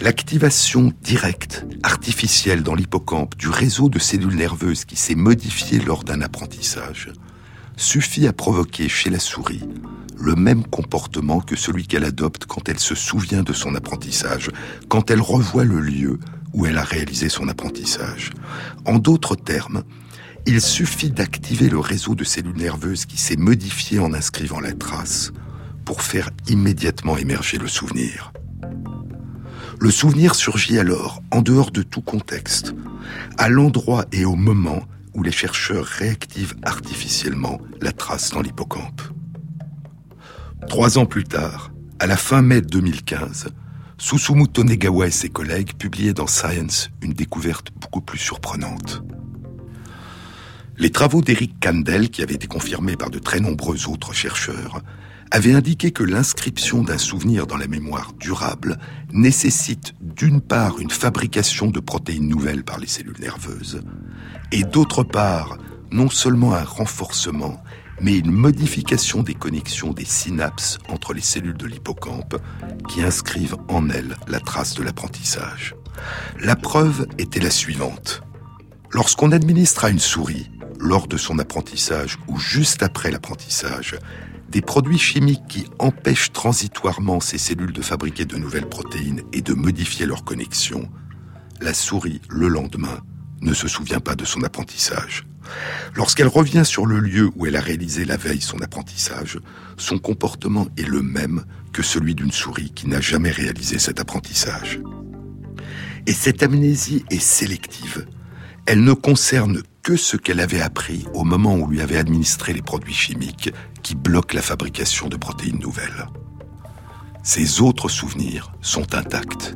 [0.00, 6.22] L'activation directe, artificielle dans l'hippocampe du réseau de cellules nerveuses qui s'est modifié lors d'un
[6.22, 7.12] apprentissage
[7.76, 9.62] suffit à provoquer chez la souris
[10.18, 14.50] le même comportement que celui qu'elle adopte quand elle se souvient de son apprentissage,
[14.88, 16.18] quand elle revoit le lieu
[16.52, 18.30] où elle a réalisé son apprentissage.
[18.84, 19.82] En d'autres termes,
[20.46, 25.32] il suffit d'activer le réseau de cellules nerveuses qui s'est modifié en inscrivant la trace
[25.84, 28.32] pour faire immédiatement émerger le souvenir.
[29.80, 32.74] Le souvenir surgit alors, en dehors de tout contexte,
[33.38, 34.82] à l'endroit et au moment
[35.14, 39.02] où les chercheurs réactivent artificiellement la trace dans l'hippocampe.
[40.68, 43.48] Trois ans plus tard, à la fin mai 2015,
[43.98, 49.02] Susumu Tonegawa et ses collègues publiaient dans Science une découverte beaucoup plus surprenante.
[50.80, 54.80] Les travaux d'Eric Kandel, qui avaient été confirmés par de très nombreux autres chercheurs,
[55.30, 58.78] avaient indiqué que l'inscription d'un souvenir dans la mémoire durable
[59.12, 63.82] nécessite d'une part une fabrication de protéines nouvelles par les cellules nerveuses,
[64.52, 65.58] et d'autre part
[65.92, 67.62] non seulement un renforcement,
[68.00, 72.38] mais une modification des connexions des synapses entre les cellules de l'hippocampe
[72.88, 75.74] qui inscrivent en elles la trace de l'apprentissage.
[76.40, 78.22] La preuve était la suivante.
[78.92, 83.96] Lorsqu'on administre à une souris, lors de son apprentissage ou juste après l'apprentissage,
[84.48, 89.54] des produits chimiques qui empêchent transitoirement ces cellules de fabriquer de nouvelles protéines et de
[89.54, 90.88] modifier leurs connexions,
[91.60, 93.00] la souris, le lendemain,
[93.42, 95.26] ne se souvient pas de son apprentissage.
[95.94, 99.38] Lorsqu'elle revient sur le lieu où elle a réalisé la veille son apprentissage,
[99.76, 104.80] son comportement est le même que celui d'une souris qui n'a jamais réalisé cet apprentissage.
[106.06, 108.06] Et cette amnésie est sélective.
[108.66, 112.62] Elle ne concerne que ce qu'elle avait appris au moment où lui avait administré les
[112.62, 113.50] produits chimiques
[113.82, 116.06] qui bloquent la fabrication de protéines nouvelles.
[117.22, 119.54] Ses autres souvenirs sont intacts.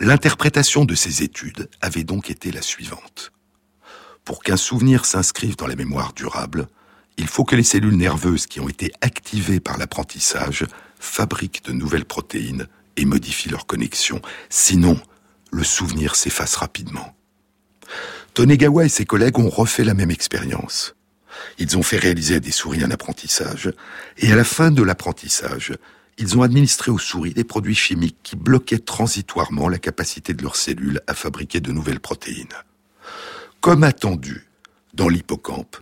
[0.00, 3.32] L'interprétation de ces études avait donc été la suivante.
[4.24, 6.68] Pour qu'un souvenir s'inscrive dans la mémoire durable,
[7.18, 10.66] il faut que les cellules nerveuses qui ont été activées par l'apprentissage
[10.98, 12.66] fabriquent de nouvelles protéines
[12.96, 14.20] et modifient leurs connexions.
[14.48, 14.98] Sinon,
[15.50, 17.14] le souvenir s'efface rapidement.
[18.34, 20.94] Tonegawa et ses collègues ont refait la même expérience.
[21.58, 23.70] Ils ont fait réaliser à des souris un apprentissage,
[24.16, 25.74] et à la fin de l'apprentissage,
[26.16, 30.56] ils ont administré aux souris des produits chimiques qui bloquaient transitoirement la capacité de leurs
[30.56, 32.46] cellules à fabriquer de nouvelles protéines.
[33.60, 34.46] Comme attendu,
[34.94, 35.76] dans l'hippocampe,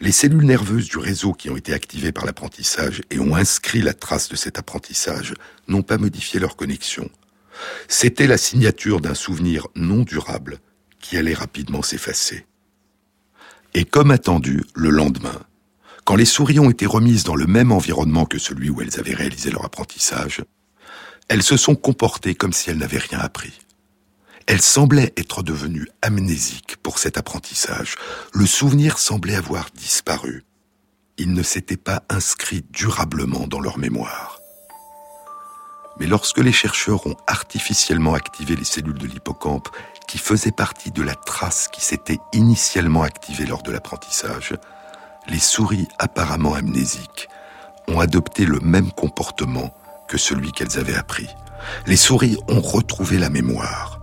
[0.00, 3.94] les cellules nerveuses du réseau qui ont été activées par l'apprentissage et ont inscrit la
[3.94, 5.34] trace de cet apprentissage
[5.66, 7.10] n'ont pas modifié leur connexion.
[7.88, 10.60] C'était la signature d'un souvenir non durable
[11.00, 12.46] qui allait rapidement s'effacer.
[13.74, 15.40] Et comme attendu, le lendemain,
[16.04, 19.14] quand les souris ont été remises dans le même environnement que celui où elles avaient
[19.14, 20.42] réalisé leur apprentissage,
[21.28, 23.52] elles se sont comportées comme si elles n'avaient rien appris.
[24.46, 27.96] Elles semblaient être devenues amnésiques pour cet apprentissage.
[28.32, 30.44] Le souvenir semblait avoir disparu.
[31.18, 34.38] Il ne s'était pas inscrit durablement dans leur mémoire.
[35.98, 39.68] Mais lorsque les chercheurs ont artificiellement activé les cellules de l'hippocampe
[40.06, 44.54] qui faisaient partie de la trace qui s'était initialement activée lors de l'apprentissage,
[45.28, 47.28] les souris apparemment amnésiques
[47.88, 49.74] ont adopté le même comportement
[50.08, 51.28] que celui qu'elles avaient appris.
[51.86, 54.00] Les souris ont retrouvé la mémoire.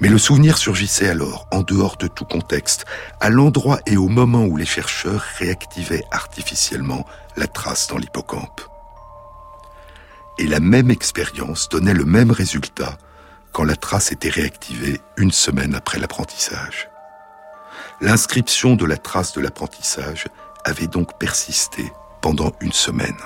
[0.00, 2.84] Mais le souvenir surgissait alors, en dehors de tout contexte,
[3.20, 7.04] à l'endroit et au moment où les chercheurs réactivaient artificiellement
[7.36, 8.60] la trace dans l'hippocampe.
[10.38, 12.96] Et la même expérience donnait le même résultat
[13.64, 16.88] la trace était réactivée une semaine après l'apprentissage.
[18.00, 20.26] L'inscription de la trace de l'apprentissage
[20.64, 23.16] avait donc persisté pendant une semaine.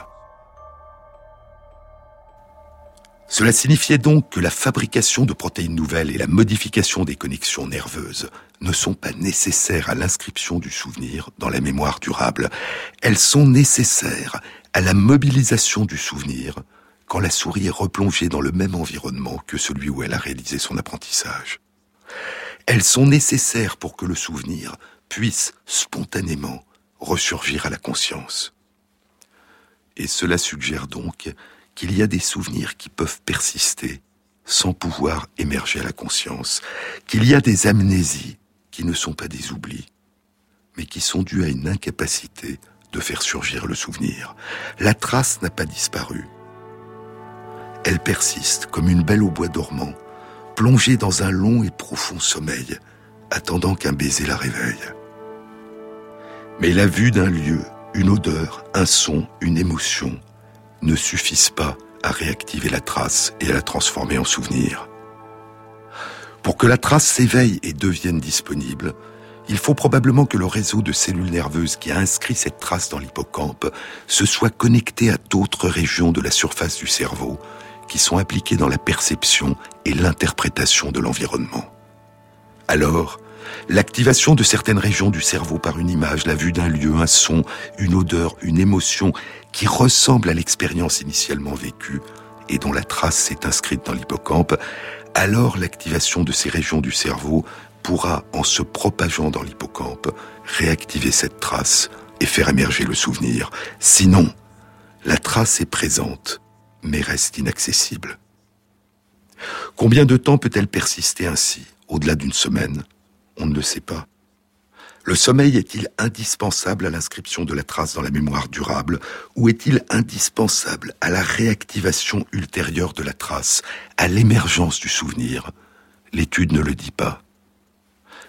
[3.28, 8.28] Cela signifiait donc que la fabrication de protéines nouvelles et la modification des connexions nerveuses
[8.60, 12.50] ne sont pas nécessaires à l'inscription du souvenir dans la mémoire durable.
[13.00, 14.40] Elles sont nécessaires
[14.74, 16.56] à la mobilisation du souvenir
[17.12, 20.58] quand la souris est replongée dans le même environnement que celui où elle a réalisé
[20.58, 21.60] son apprentissage.
[22.64, 24.76] Elles sont nécessaires pour que le souvenir
[25.10, 26.64] puisse spontanément
[27.00, 28.54] ressurgir à la conscience.
[29.98, 31.34] Et cela suggère donc
[31.74, 34.00] qu'il y a des souvenirs qui peuvent persister
[34.46, 36.62] sans pouvoir émerger à la conscience,
[37.06, 38.38] qu'il y a des amnésies
[38.70, 39.84] qui ne sont pas des oublis,
[40.78, 42.58] mais qui sont dues à une incapacité
[42.90, 44.34] de faire surgir le souvenir.
[44.78, 46.26] La trace n'a pas disparu.
[47.84, 49.92] Elle persiste comme une belle au bois dormant,
[50.54, 52.78] plongée dans un long et profond sommeil,
[53.30, 54.92] attendant qu'un baiser la réveille.
[56.60, 57.60] Mais la vue d'un lieu,
[57.94, 60.18] une odeur, un son, une émotion
[60.82, 64.88] ne suffisent pas à réactiver la trace et à la transformer en souvenir.
[66.42, 68.94] Pour que la trace s'éveille et devienne disponible,
[69.48, 72.98] il faut probablement que le réseau de cellules nerveuses qui a inscrit cette trace dans
[72.98, 73.72] l'hippocampe
[74.06, 77.38] se soit connecté à d'autres régions de la surface du cerveau
[77.88, 81.72] qui sont impliquées dans la perception et l'interprétation de l'environnement.
[82.68, 83.20] Alors,
[83.68, 87.44] l'activation de certaines régions du cerveau par une image, la vue d'un lieu, un son,
[87.78, 89.12] une odeur, une émotion
[89.52, 92.00] qui ressemble à l'expérience initialement vécue
[92.48, 94.56] et dont la trace s'est inscrite dans l'hippocampe,
[95.14, 97.44] alors l'activation de ces régions du cerveau
[97.82, 100.08] pourra, en se propageant dans l'hippocampe,
[100.44, 103.50] réactiver cette trace et faire émerger le souvenir.
[103.80, 104.32] Sinon,
[105.04, 106.41] la trace est présente,
[106.82, 108.18] mais reste inaccessible.
[109.76, 112.84] Combien de temps peut-elle persister ainsi, au-delà d'une semaine?
[113.36, 114.06] On ne le sait pas.
[115.04, 119.00] Le sommeil est-il indispensable à l'inscription de la trace dans la mémoire durable
[119.34, 123.62] ou est-il indispensable à la réactivation ultérieure de la trace,
[123.96, 125.50] à l'émergence du souvenir?
[126.12, 127.20] L'étude ne le dit pas.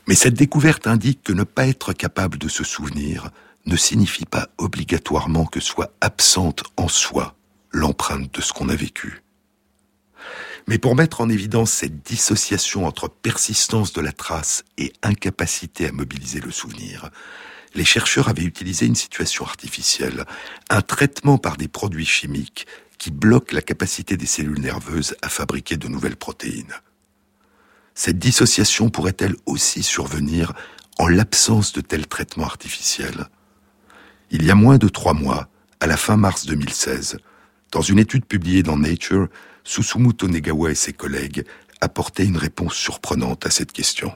[0.08, 3.30] Mais cette découverte indique que ne pas être capable de se souvenir
[3.68, 7.36] ne signifie pas obligatoirement que soit absente en soi
[7.74, 9.24] l'empreinte de ce qu'on a vécu.
[10.68, 15.92] Mais pour mettre en évidence cette dissociation entre persistance de la trace et incapacité à
[15.92, 17.10] mobiliser le souvenir,
[17.76, 20.26] les chercheurs avaient utilisé une situation artificielle,
[20.70, 22.68] un traitement par des produits chimiques
[22.98, 26.74] qui bloquent la capacité des cellules nerveuses à fabriquer de nouvelles protéines.
[27.96, 30.54] Cette dissociation pourrait-elle aussi survenir
[30.98, 33.28] en l'absence de tels traitements artificiels?
[34.32, 35.50] Il y a moins de trois mois,
[35.80, 37.18] à la fin mars 2016,
[37.74, 39.28] dans une étude publiée dans Nature,
[39.64, 41.44] Susumu Negawa et ses collègues
[41.82, 44.14] apportaient une réponse surprenante à cette question.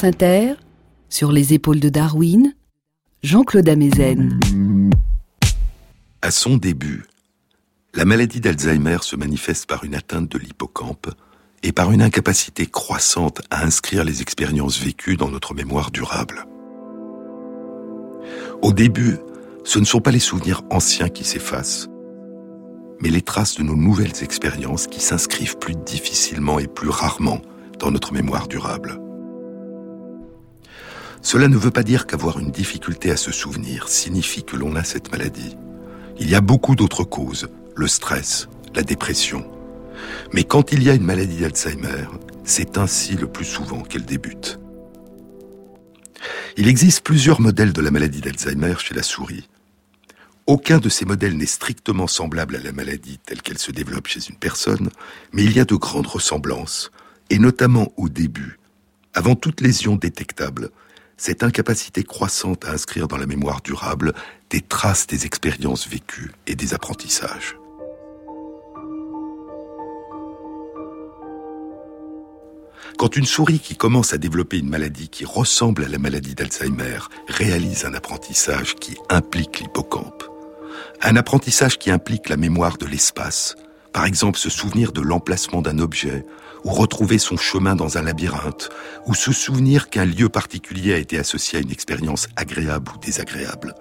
[0.00, 0.54] Inter,
[1.08, 2.54] sur les épaules de Darwin,
[3.22, 4.38] Jean-Claude Amezen.
[6.22, 7.04] À son début,
[7.94, 11.08] la maladie d'Alzheimer se manifeste par une atteinte de l'hippocampe
[11.62, 16.46] et par une incapacité croissante à inscrire les expériences vécues dans notre mémoire durable.
[18.62, 19.18] Au début,
[19.64, 21.88] ce ne sont pas les souvenirs anciens qui s'effacent,
[23.00, 27.42] mais les traces de nos nouvelles expériences qui s'inscrivent plus difficilement et plus rarement
[27.78, 28.98] dans notre mémoire durable.
[31.22, 34.82] Cela ne veut pas dire qu'avoir une difficulté à se souvenir signifie que l'on a
[34.82, 35.56] cette maladie.
[36.18, 39.48] Il y a beaucoup d'autres causes, le stress, la dépression.
[40.32, 42.06] Mais quand il y a une maladie d'Alzheimer,
[42.44, 44.58] c'est ainsi le plus souvent qu'elle débute.
[46.56, 49.48] Il existe plusieurs modèles de la maladie d'Alzheimer chez la souris.
[50.46, 54.28] Aucun de ces modèles n'est strictement semblable à la maladie telle qu'elle se développe chez
[54.28, 54.90] une personne,
[55.32, 56.90] mais il y a de grandes ressemblances,
[57.30, 58.58] et notamment au début,
[59.14, 60.70] avant toute lésion détectable,
[61.22, 64.12] cette incapacité croissante à inscrire dans la mémoire durable
[64.50, 67.56] des traces des expériences vécues et des apprentissages.
[72.98, 76.98] Quand une souris qui commence à développer une maladie qui ressemble à la maladie d'Alzheimer
[77.28, 80.24] réalise un apprentissage qui implique l'hippocampe,
[81.02, 83.54] un apprentissage qui implique la mémoire de l'espace,
[83.92, 86.26] par exemple se souvenir de l'emplacement d'un objet,
[86.64, 88.70] ou retrouver son chemin dans un labyrinthe,
[89.06, 93.74] ou se souvenir qu'un lieu particulier a été associé à une expérience agréable ou désagréable.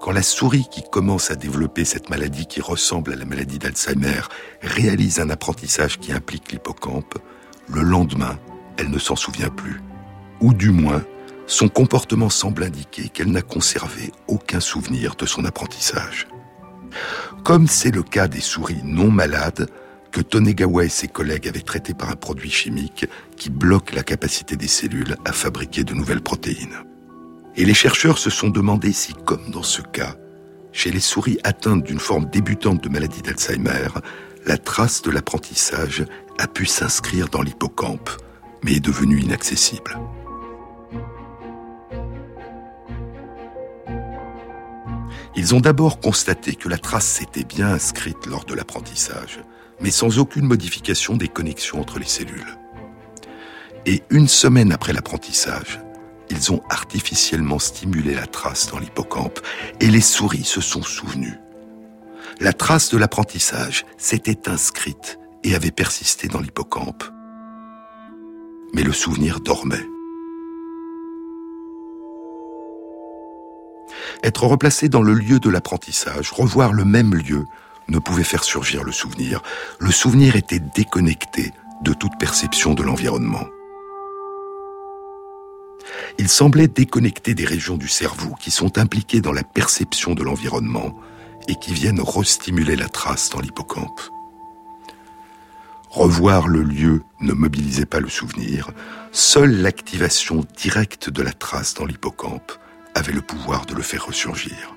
[0.00, 4.20] Quand la souris qui commence à développer cette maladie qui ressemble à la maladie d'Alzheimer
[4.60, 7.18] réalise un apprentissage qui implique l'hippocampe,
[7.68, 8.38] le lendemain,
[8.76, 9.80] elle ne s'en souvient plus.
[10.40, 11.02] Ou du moins,
[11.46, 16.26] son comportement semble indiquer qu'elle n'a conservé aucun souvenir de son apprentissage.
[17.42, 19.68] Comme c'est le cas des souris non malades,
[20.16, 23.04] que Tonegawa et ses collègues avaient traité par un produit chimique
[23.36, 26.78] qui bloque la capacité des cellules à fabriquer de nouvelles protéines.
[27.54, 30.16] Et les chercheurs se sont demandé si, comme dans ce cas,
[30.72, 33.88] chez les souris atteintes d'une forme débutante de maladie d'Alzheimer,
[34.46, 36.06] la trace de l'apprentissage
[36.38, 38.08] a pu s'inscrire dans l'hippocampe,
[38.62, 39.98] mais est devenue inaccessible.
[45.34, 49.40] Ils ont d'abord constaté que la trace s'était bien inscrite lors de l'apprentissage,
[49.80, 52.58] mais sans aucune modification des connexions entre les cellules.
[53.84, 55.80] Et une semaine après l'apprentissage,
[56.30, 59.40] ils ont artificiellement stimulé la trace dans l'hippocampe
[59.80, 61.38] et les souris se sont souvenues.
[62.40, 67.04] La trace de l'apprentissage s'était inscrite et avait persisté dans l'hippocampe.
[68.74, 69.86] Mais le souvenir dormait.
[74.24, 77.44] Être replacé dans le lieu de l'apprentissage, revoir le même lieu,
[77.88, 79.42] ne pouvait faire surgir le souvenir.
[79.78, 83.46] Le souvenir était déconnecté de toute perception de l'environnement.
[86.18, 90.96] Il semblait déconnecté des régions du cerveau qui sont impliquées dans la perception de l'environnement
[91.48, 94.00] et qui viennent restimuler la trace dans l'hippocampe.
[95.90, 98.70] Revoir le lieu ne mobilisait pas le souvenir,
[99.12, 102.52] seule l'activation directe de la trace dans l'hippocampe
[102.94, 104.74] avait le pouvoir de le faire ressurgir.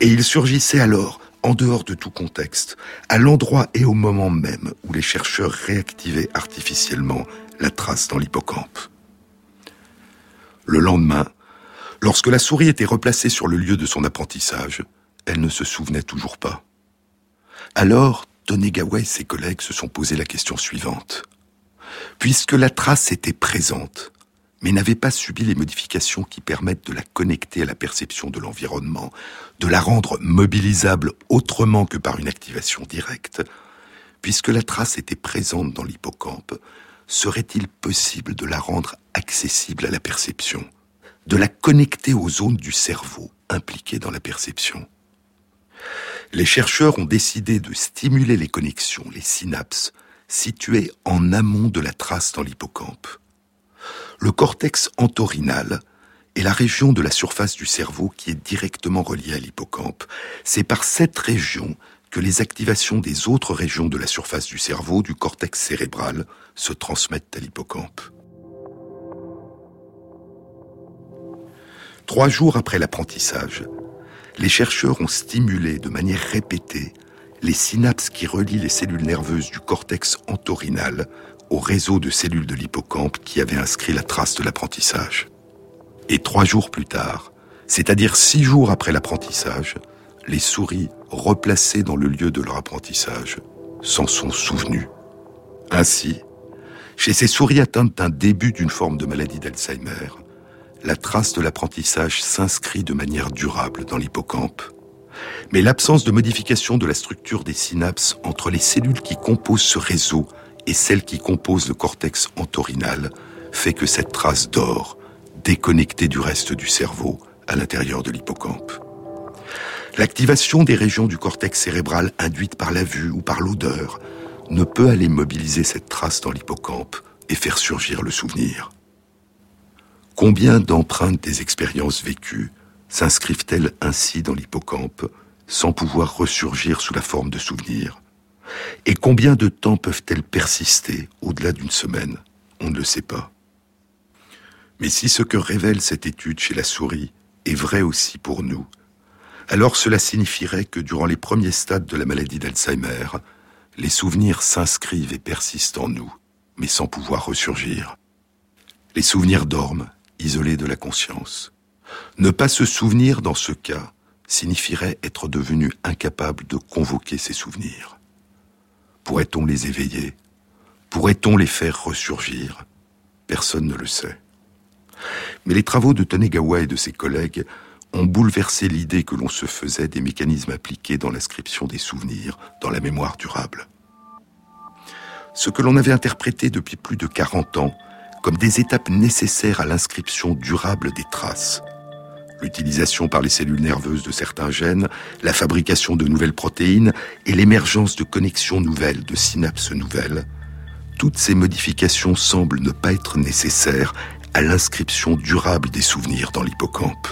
[0.00, 2.76] Et il surgissait alors en dehors de tout contexte,
[3.10, 7.26] à l'endroit et au moment même où les chercheurs réactivaient artificiellement
[7.60, 8.78] la trace dans l'hippocampe.
[10.64, 11.26] Le lendemain,
[12.00, 14.82] lorsque la souris était replacée sur le lieu de son apprentissage,
[15.26, 16.64] elle ne se souvenait toujours pas.
[17.74, 21.24] Alors, Tonegawa et ses collègues se sont posé la question suivante.
[22.18, 24.12] Puisque la trace était présente,
[24.64, 28.40] mais n'avait pas subi les modifications qui permettent de la connecter à la perception de
[28.40, 29.12] l'environnement,
[29.60, 33.42] de la rendre mobilisable autrement que par une activation directe,
[34.22, 36.58] puisque la trace était présente dans l'hippocampe,
[37.06, 40.64] serait-il possible de la rendre accessible à la perception,
[41.26, 44.88] de la connecter aux zones du cerveau impliquées dans la perception?
[46.32, 49.92] Les chercheurs ont décidé de stimuler les connexions, les synapses,
[50.26, 53.08] situées en amont de la trace dans l'hippocampe
[54.24, 55.80] le cortex entorhinal
[56.34, 60.04] est la région de la surface du cerveau qui est directement reliée à l'hippocampe.
[60.44, 61.76] C'est par cette région
[62.10, 66.72] que les activations des autres régions de la surface du cerveau, du cortex cérébral, se
[66.72, 68.00] transmettent à l'hippocampe.
[72.06, 73.64] Trois jours après l'apprentissage,
[74.38, 76.94] les chercheurs ont stimulé de manière répétée
[77.42, 81.08] les synapses qui relient les cellules nerveuses du cortex entorhinal
[81.54, 85.28] au réseau de cellules de l'hippocampe qui avait inscrit la trace de l'apprentissage.
[86.08, 87.32] Et trois jours plus tard,
[87.68, 89.76] c'est-à-dire six jours après l'apprentissage,
[90.26, 93.36] les souris, replacées dans le lieu de leur apprentissage,
[93.82, 94.88] s'en sont souvenues.
[95.70, 96.20] Ainsi,
[96.96, 100.10] Chez ces souris atteintes d'un début d'une forme de maladie d'Alzheimer,
[100.84, 104.62] la trace de l'apprentissage s'inscrit de manière durable dans l'hippocampe.
[105.52, 109.78] Mais l'absence de modification de la structure des synapses entre les cellules qui composent ce
[109.78, 110.26] réseau
[110.66, 113.10] et celles qui composent le cortex entorhinal
[113.52, 114.98] fait que cette trace dort,
[115.44, 118.72] déconnectée du reste du cerveau, à l'intérieur de l'hippocampe.
[119.96, 124.00] L'activation des régions du cortex cérébral induite par la vue ou par l'odeur
[124.50, 126.96] ne peut aller mobiliser cette trace dans l'hippocampe
[127.28, 128.70] et faire surgir le souvenir.
[130.16, 132.52] Combien d'empreintes des expériences vécues
[132.88, 135.06] s'inscrivent-elles ainsi dans l'hippocampe
[135.46, 138.00] sans pouvoir ressurgir sous la forme de souvenirs?
[138.86, 142.18] Et combien de temps peuvent-elles persister au-delà d'une semaine?
[142.60, 143.32] On ne le sait pas.
[144.80, 147.12] Mais si ce que révèle cette étude chez la souris
[147.46, 148.66] est vrai aussi pour nous,
[149.48, 153.06] alors cela signifierait que durant les premiers stades de la maladie d'Alzheimer,
[153.76, 156.14] les souvenirs s'inscrivent et persistent en nous,
[156.56, 157.96] mais sans pouvoir ressurgir.
[158.94, 161.52] Les souvenirs dorment, isolés de la conscience.
[162.18, 163.92] Ne pas se souvenir dans ce cas
[164.26, 167.98] signifierait être devenu incapable de convoquer ces souvenirs.
[169.04, 170.16] Pourrait-on les éveiller?
[170.90, 172.64] Pourrait-on les faire ressurgir?
[173.26, 174.18] Personne ne le sait.
[175.44, 177.44] Mais les travaux de Tonegawa et de ses collègues
[177.92, 182.70] ont bouleversé l'idée que l'on se faisait des mécanismes appliqués dans l'inscription des souvenirs dans
[182.70, 183.68] la mémoire durable.
[185.34, 187.76] Ce que l'on avait interprété depuis plus de 40 ans
[188.22, 191.60] comme des étapes nécessaires à l'inscription durable des traces.
[192.44, 194.88] L'utilisation par les cellules nerveuses de certains gènes,
[195.22, 196.92] la fabrication de nouvelles protéines
[197.24, 200.26] et l'émergence de connexions nouvelles, de synapses nouvelles.
[200.98, 203.94] Toutes ces modifications semblent ne pas être nécessaires
[204.34, 207.08] à l'inscription durable des souvenirs dans l'hippocampe.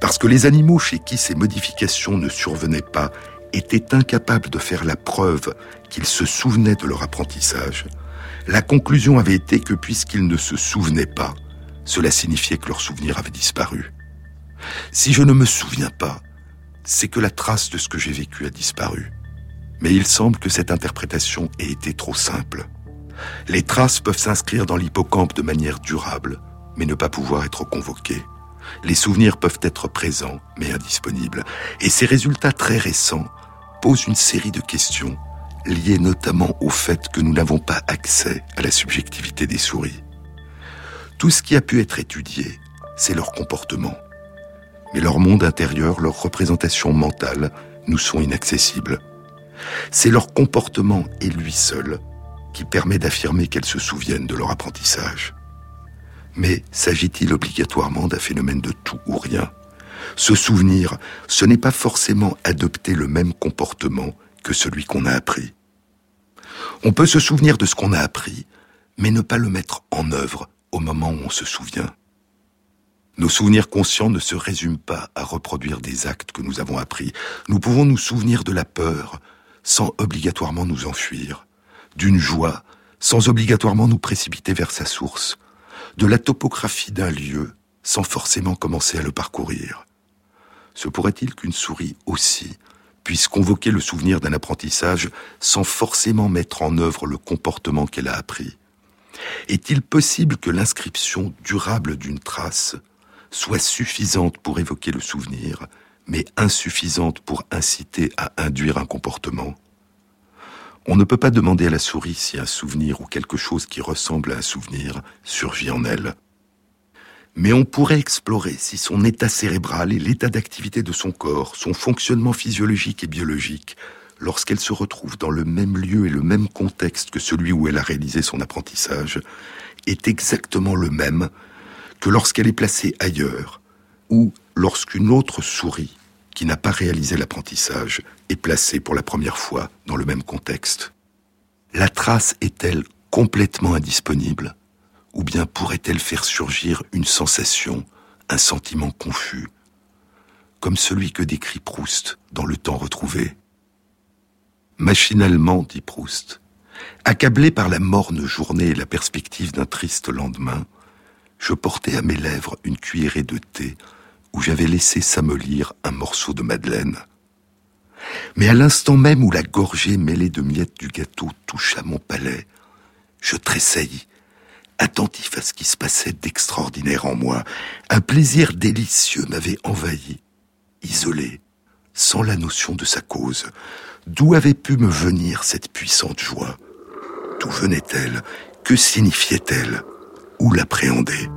[0.00, 3.10] Parce que les animaux chez qui ces modifications ne survenaient pas
[3.52, 5.52] étaient incapables de faire la preuve
[5.90, 7.86] qu'ils se souvenaient de leur apprentissage,
[8.46, 11.34] la conclusion avait été que puisqu'ils ne se souvenaient pas,
[11.84, 13.90] cela signifiait que leur souvenir avait disparu.
[14.92, 16.20] Si je ne me souviens pas,
[16.84, 19.10] c'est que la trace de ce que j'ai vécu a disparu.
[19.80, 22.66] Mais il semble que cette interprétation ait été trop simple.
[23.48, 26.40] Les traces peuvent s'inscrire dans l'hippocampe de manière durable,
[26.76, 28.22] mais ne pas pouvoir être convoquées.
[28.82, 31.44] Les souvenirs peuvent être présents, mais indisponibles.
[31.80, 33.26] Et ces résultats très récents
[33.82, 35.16] posent une série de questions
[35.66, 40.02] liées notamment au fait que nous n'avons pas accès à la subjectivité des souris.
[41.18, 42.58] Tout ce qui a pu être étudié,
[42.96, 43.94] c'est leur comportement.
[44.94, 47.50] Mais leur monde intérieur, leur représentation mentale,
[47.88, 49.00] nous sont inaccessibles.
[49.90, 51.98] C'est leur comportement et lui seul
[52.52, 55.34] qui permet d'affirmer qu'elles se souviennent de leur apprentissage.
[56.36, 59.50] Mais s'agit-il obligatoirement d'un phénomène de tout ou rien?
[60.16, 64.14] Se souvenir, ce n'est pas forcément adopter le même comportement
[64.44, 65.54] que celui qu'on a appris.
[66.84, 68.46] On peut se souvenir de ce qu'on a appris,
[68.98, 71.90] mais ne pas le mettre en œuvre au moment où on se souvient.
[73.16, 77.12] Nos souvenirs conscients ne se résument pas à reproduire des actes que nous avons appris.
[77.48, 79.20] Nous pouvons nous souvenir de la peur
[79.62, 81.46] sans obligatoirement nous enfuir,
[81.96, 82.64] d'une joie
[82.98, 85.38] sans obligatoirement nous précipiter vers sa source,
[85.96, 87.52] de la topographie d'un lieu
[87.82, 89.86] sans forcément commencer à le parcourir.
[90.74, 92.56] Se pourrait-il qu'une souris aussi
[93.04, 98.16] puisse convoquer le souvenir d'un apprentissage sans forcément mettre en œuvre le comportement qu'elle a
[98.16, 98.56] appris?
[99.48, 102.76] Est-il possible que l'inscription durable d'une trace
[103.34, 105.66] soit suffisante pour évoquer le souvenir,
[106.06, 109.56] mais insuffisante pour inciter à induire un comportement.
[110.86, 113.80] On ne peut pas demander à la souris si un souvenir ou quelque chose qui
[113.80, 116.14] ressemble à un souvenir surgit en elle.
[117.34, 121.74] Mais on pourrait explorer si son état cérébral et l'état d'activité de son corps, son
[121.74, 123.76] fonctionnement physiologique et biologique,
[124.20, 127.78] lorsqu'elle se retrouve dans le même lieu et le même contexte que celui où elle
[127.78, 129.20] a réalisé son apprentissage,
[129.88, 131.30] est exactement le même
[132.04, 133.62] que lorsqu'elle est placée ailleurs,
[134.10, 135.96] ou lorsqu'une autre souris,
[136.34, 140.92] qui n'a pas réalisé l'apprentissage, est placée pour la première fois dans le même contexte.
[141.72, 144.54] La trace est-elle complètement indisponible
[145.14, 147.86] ou bien pourrait-elle faire surgir une sensation,
[148.28, 149.48] un sentiment confus,
[150.60, 153.34] comme celui que décrit Proust dans Le temps retrouvé?
[154.76, 156.42] Machinalement, dit Proust,
[157.06, 160.66] accablé par la morne journée et la perspective d'un triste lendemain,
[161.44, 163.76] je portais à mes lèvres une cuillerée de thé
[164.32, 166.96] où j'avais laissé s'amollir un morceau de madeleine.
[168.34, 172.46] Mais à l'instant même où la gorgée mêlée de miettes du gâteau toucha mon palais,
[173.20, 174.06] je tressaillis
[174.78, 177.44] attentif à ce qui se passait d'extraordinaire en moi.
[177.90, 180.20] Un plaisir délicieux m'avait envahi,
[180.82, 181.42] isolé,
[181.92, 183.50] sans la notion de sa cause.
[184.06, 186.56] D'où avait pu me venir cette puissante joie?
[187.38, 188.22] D'où venait-elle?
[188.64, 189.84] Que signifiait-elle?
[190.40, 191.28] Où l'appréhender.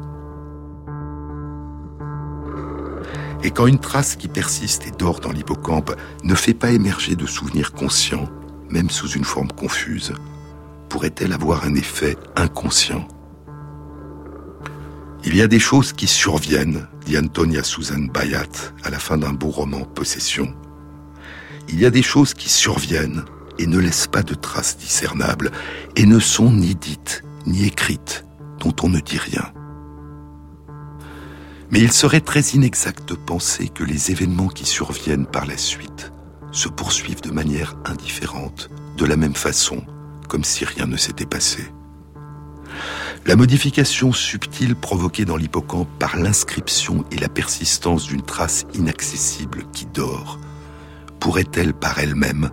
[3.43, 7.25] Et quand une trace qui persiste et dort dans l'hippocampe ne fait pas émerger de
[7.25, 8.27] souvenirs conscients,
[8.69, 10.13] même sous une forme confuse,
[10.89, 13.07] pourrait-elle avoir un effet inconscient?
[15.23, 19.33] Il y a des choses qui surviennent, dit Antonia Susan Bayat à la fin d'un
[19.33, 20.53] beau roman Possession.
[21.69, 23.23] Il y a des choses qui surviennent
[23.59, 25.51] et ne laissent pas de traces discernables,
[25.95, 28.25] et ne sont ni dites ni écrites,
[28.59, 29.51] dont on ne dit rien.
[31.69, 36.11] Mais il serait très inexact de penser que les événements qui surviennent par la suite
[36.51, 39.83] se poursuivent de manière indifférente, de la même façon,
[40.29, 41.65] comme si rien ne s'était passé.
[43.25, 49.85] La modification subtile provoquée dans l'hippocampe par l'inscription et la persistance d'une trace inaccessible qui
[49.85, 50.39] dort,
[51.19, 52.49] pourrait-elle par elle-même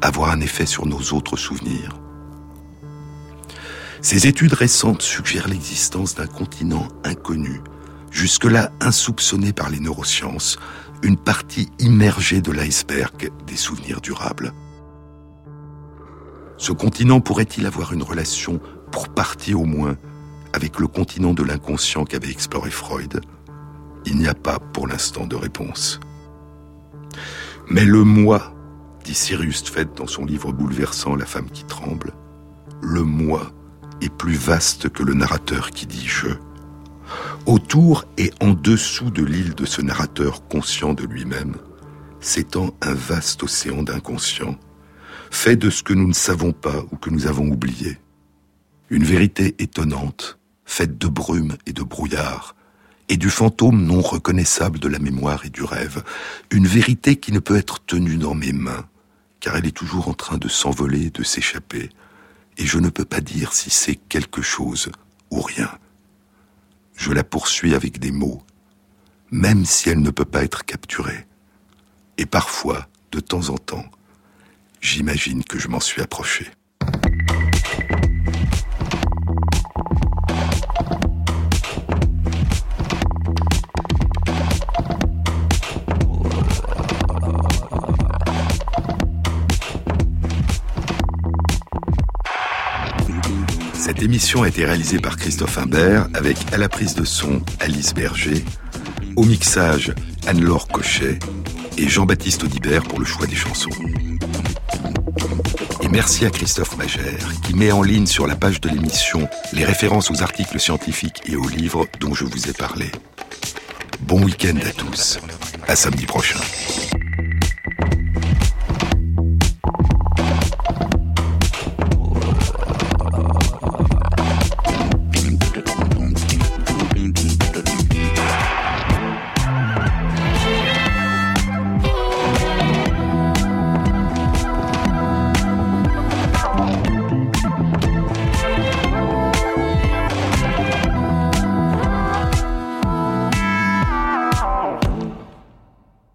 [0.00, 1.92] avoir un effet sur nos autres souvenirs?
[4.10, 7.60] Ces études récentes suggèrent l'existence d'un continent inconnu,
[8.10, 10.58] jusque-là insoupçonné par les neurosciences,
[11.02, 14.54] une partie immergée de l'iceberg des souvenirs durables.
[16.56, 19.98] Ce continent pourrait-il avoir une relation, pour partie au moins,
[20.54, 23.20] avec le continent de l'inconscient qu'avait exploré Freud?
[24.06, 26.00] Il n'y a pas pour l'instant de réponse.
[27.68, 28.54] Mais le moi,
[29.04, 32.14] dit Cyrus Tfed dans son livre bouleversant La femme qui tremble,
[32.80, 33.52] le moi
[34.00, 36.28] est plus vaste que le narrateur qui dit je.
[37.46, 41.56] Autour et en dessous de l'île de ce narrateur conscient de lui-même,
[42.20, 44.56] s'étend un vaste océan d'inconscient,
[45.30, 47.98] fait de ce que nous ne savons pas ou que nous avons oublié.
[48.90, 52.54] Une vérité étonnante, faite de brume et de brouillard,
[53.08, 56.02] et du fantôme non reconnaissable de la mémoire et du rêve,
[56.50, 58.86] une vérité qui ne peut être tenue dans mes mains,
[59.40, 61.90] car elle est toujours en train de s'envoler et de s'échapper,
[62.58, 64.90] et je ne peux pas dire si c'est quelque chose
[65.30, 65.70] ou rien
[66.98, 68.42] je la poursuis avec des mots,
[69.30, 71.26] même si elle ne peut pas être capturée.
[72.18, 73.86] Et parfois, de temps en temps,
[74.80, 76.50] j'imagine que je m'en suis approché.
[93.88, 97.94] Cette émission a été réalisée par Christophe Imbert avec à la prise de son Alice
[97.94, 98.44] Berger,
[99.16, 99.94] au mixage
[100.26, 101.18] Anne-Laure Cochet
[101.78, 103.70] et Jean-Baptiste Audibert pour le choix des chansons.
[105.80, 109.64] Et merci à Christophe Magère qui met en ligne sur la page de l'émission les
[109.64, 112.92] références aux articles scientifiques et aux livres dont je vous ai parlé.
[114.00, 115.18] Bon week-end à tous.
[115.66, 116.40] À samedi prochain.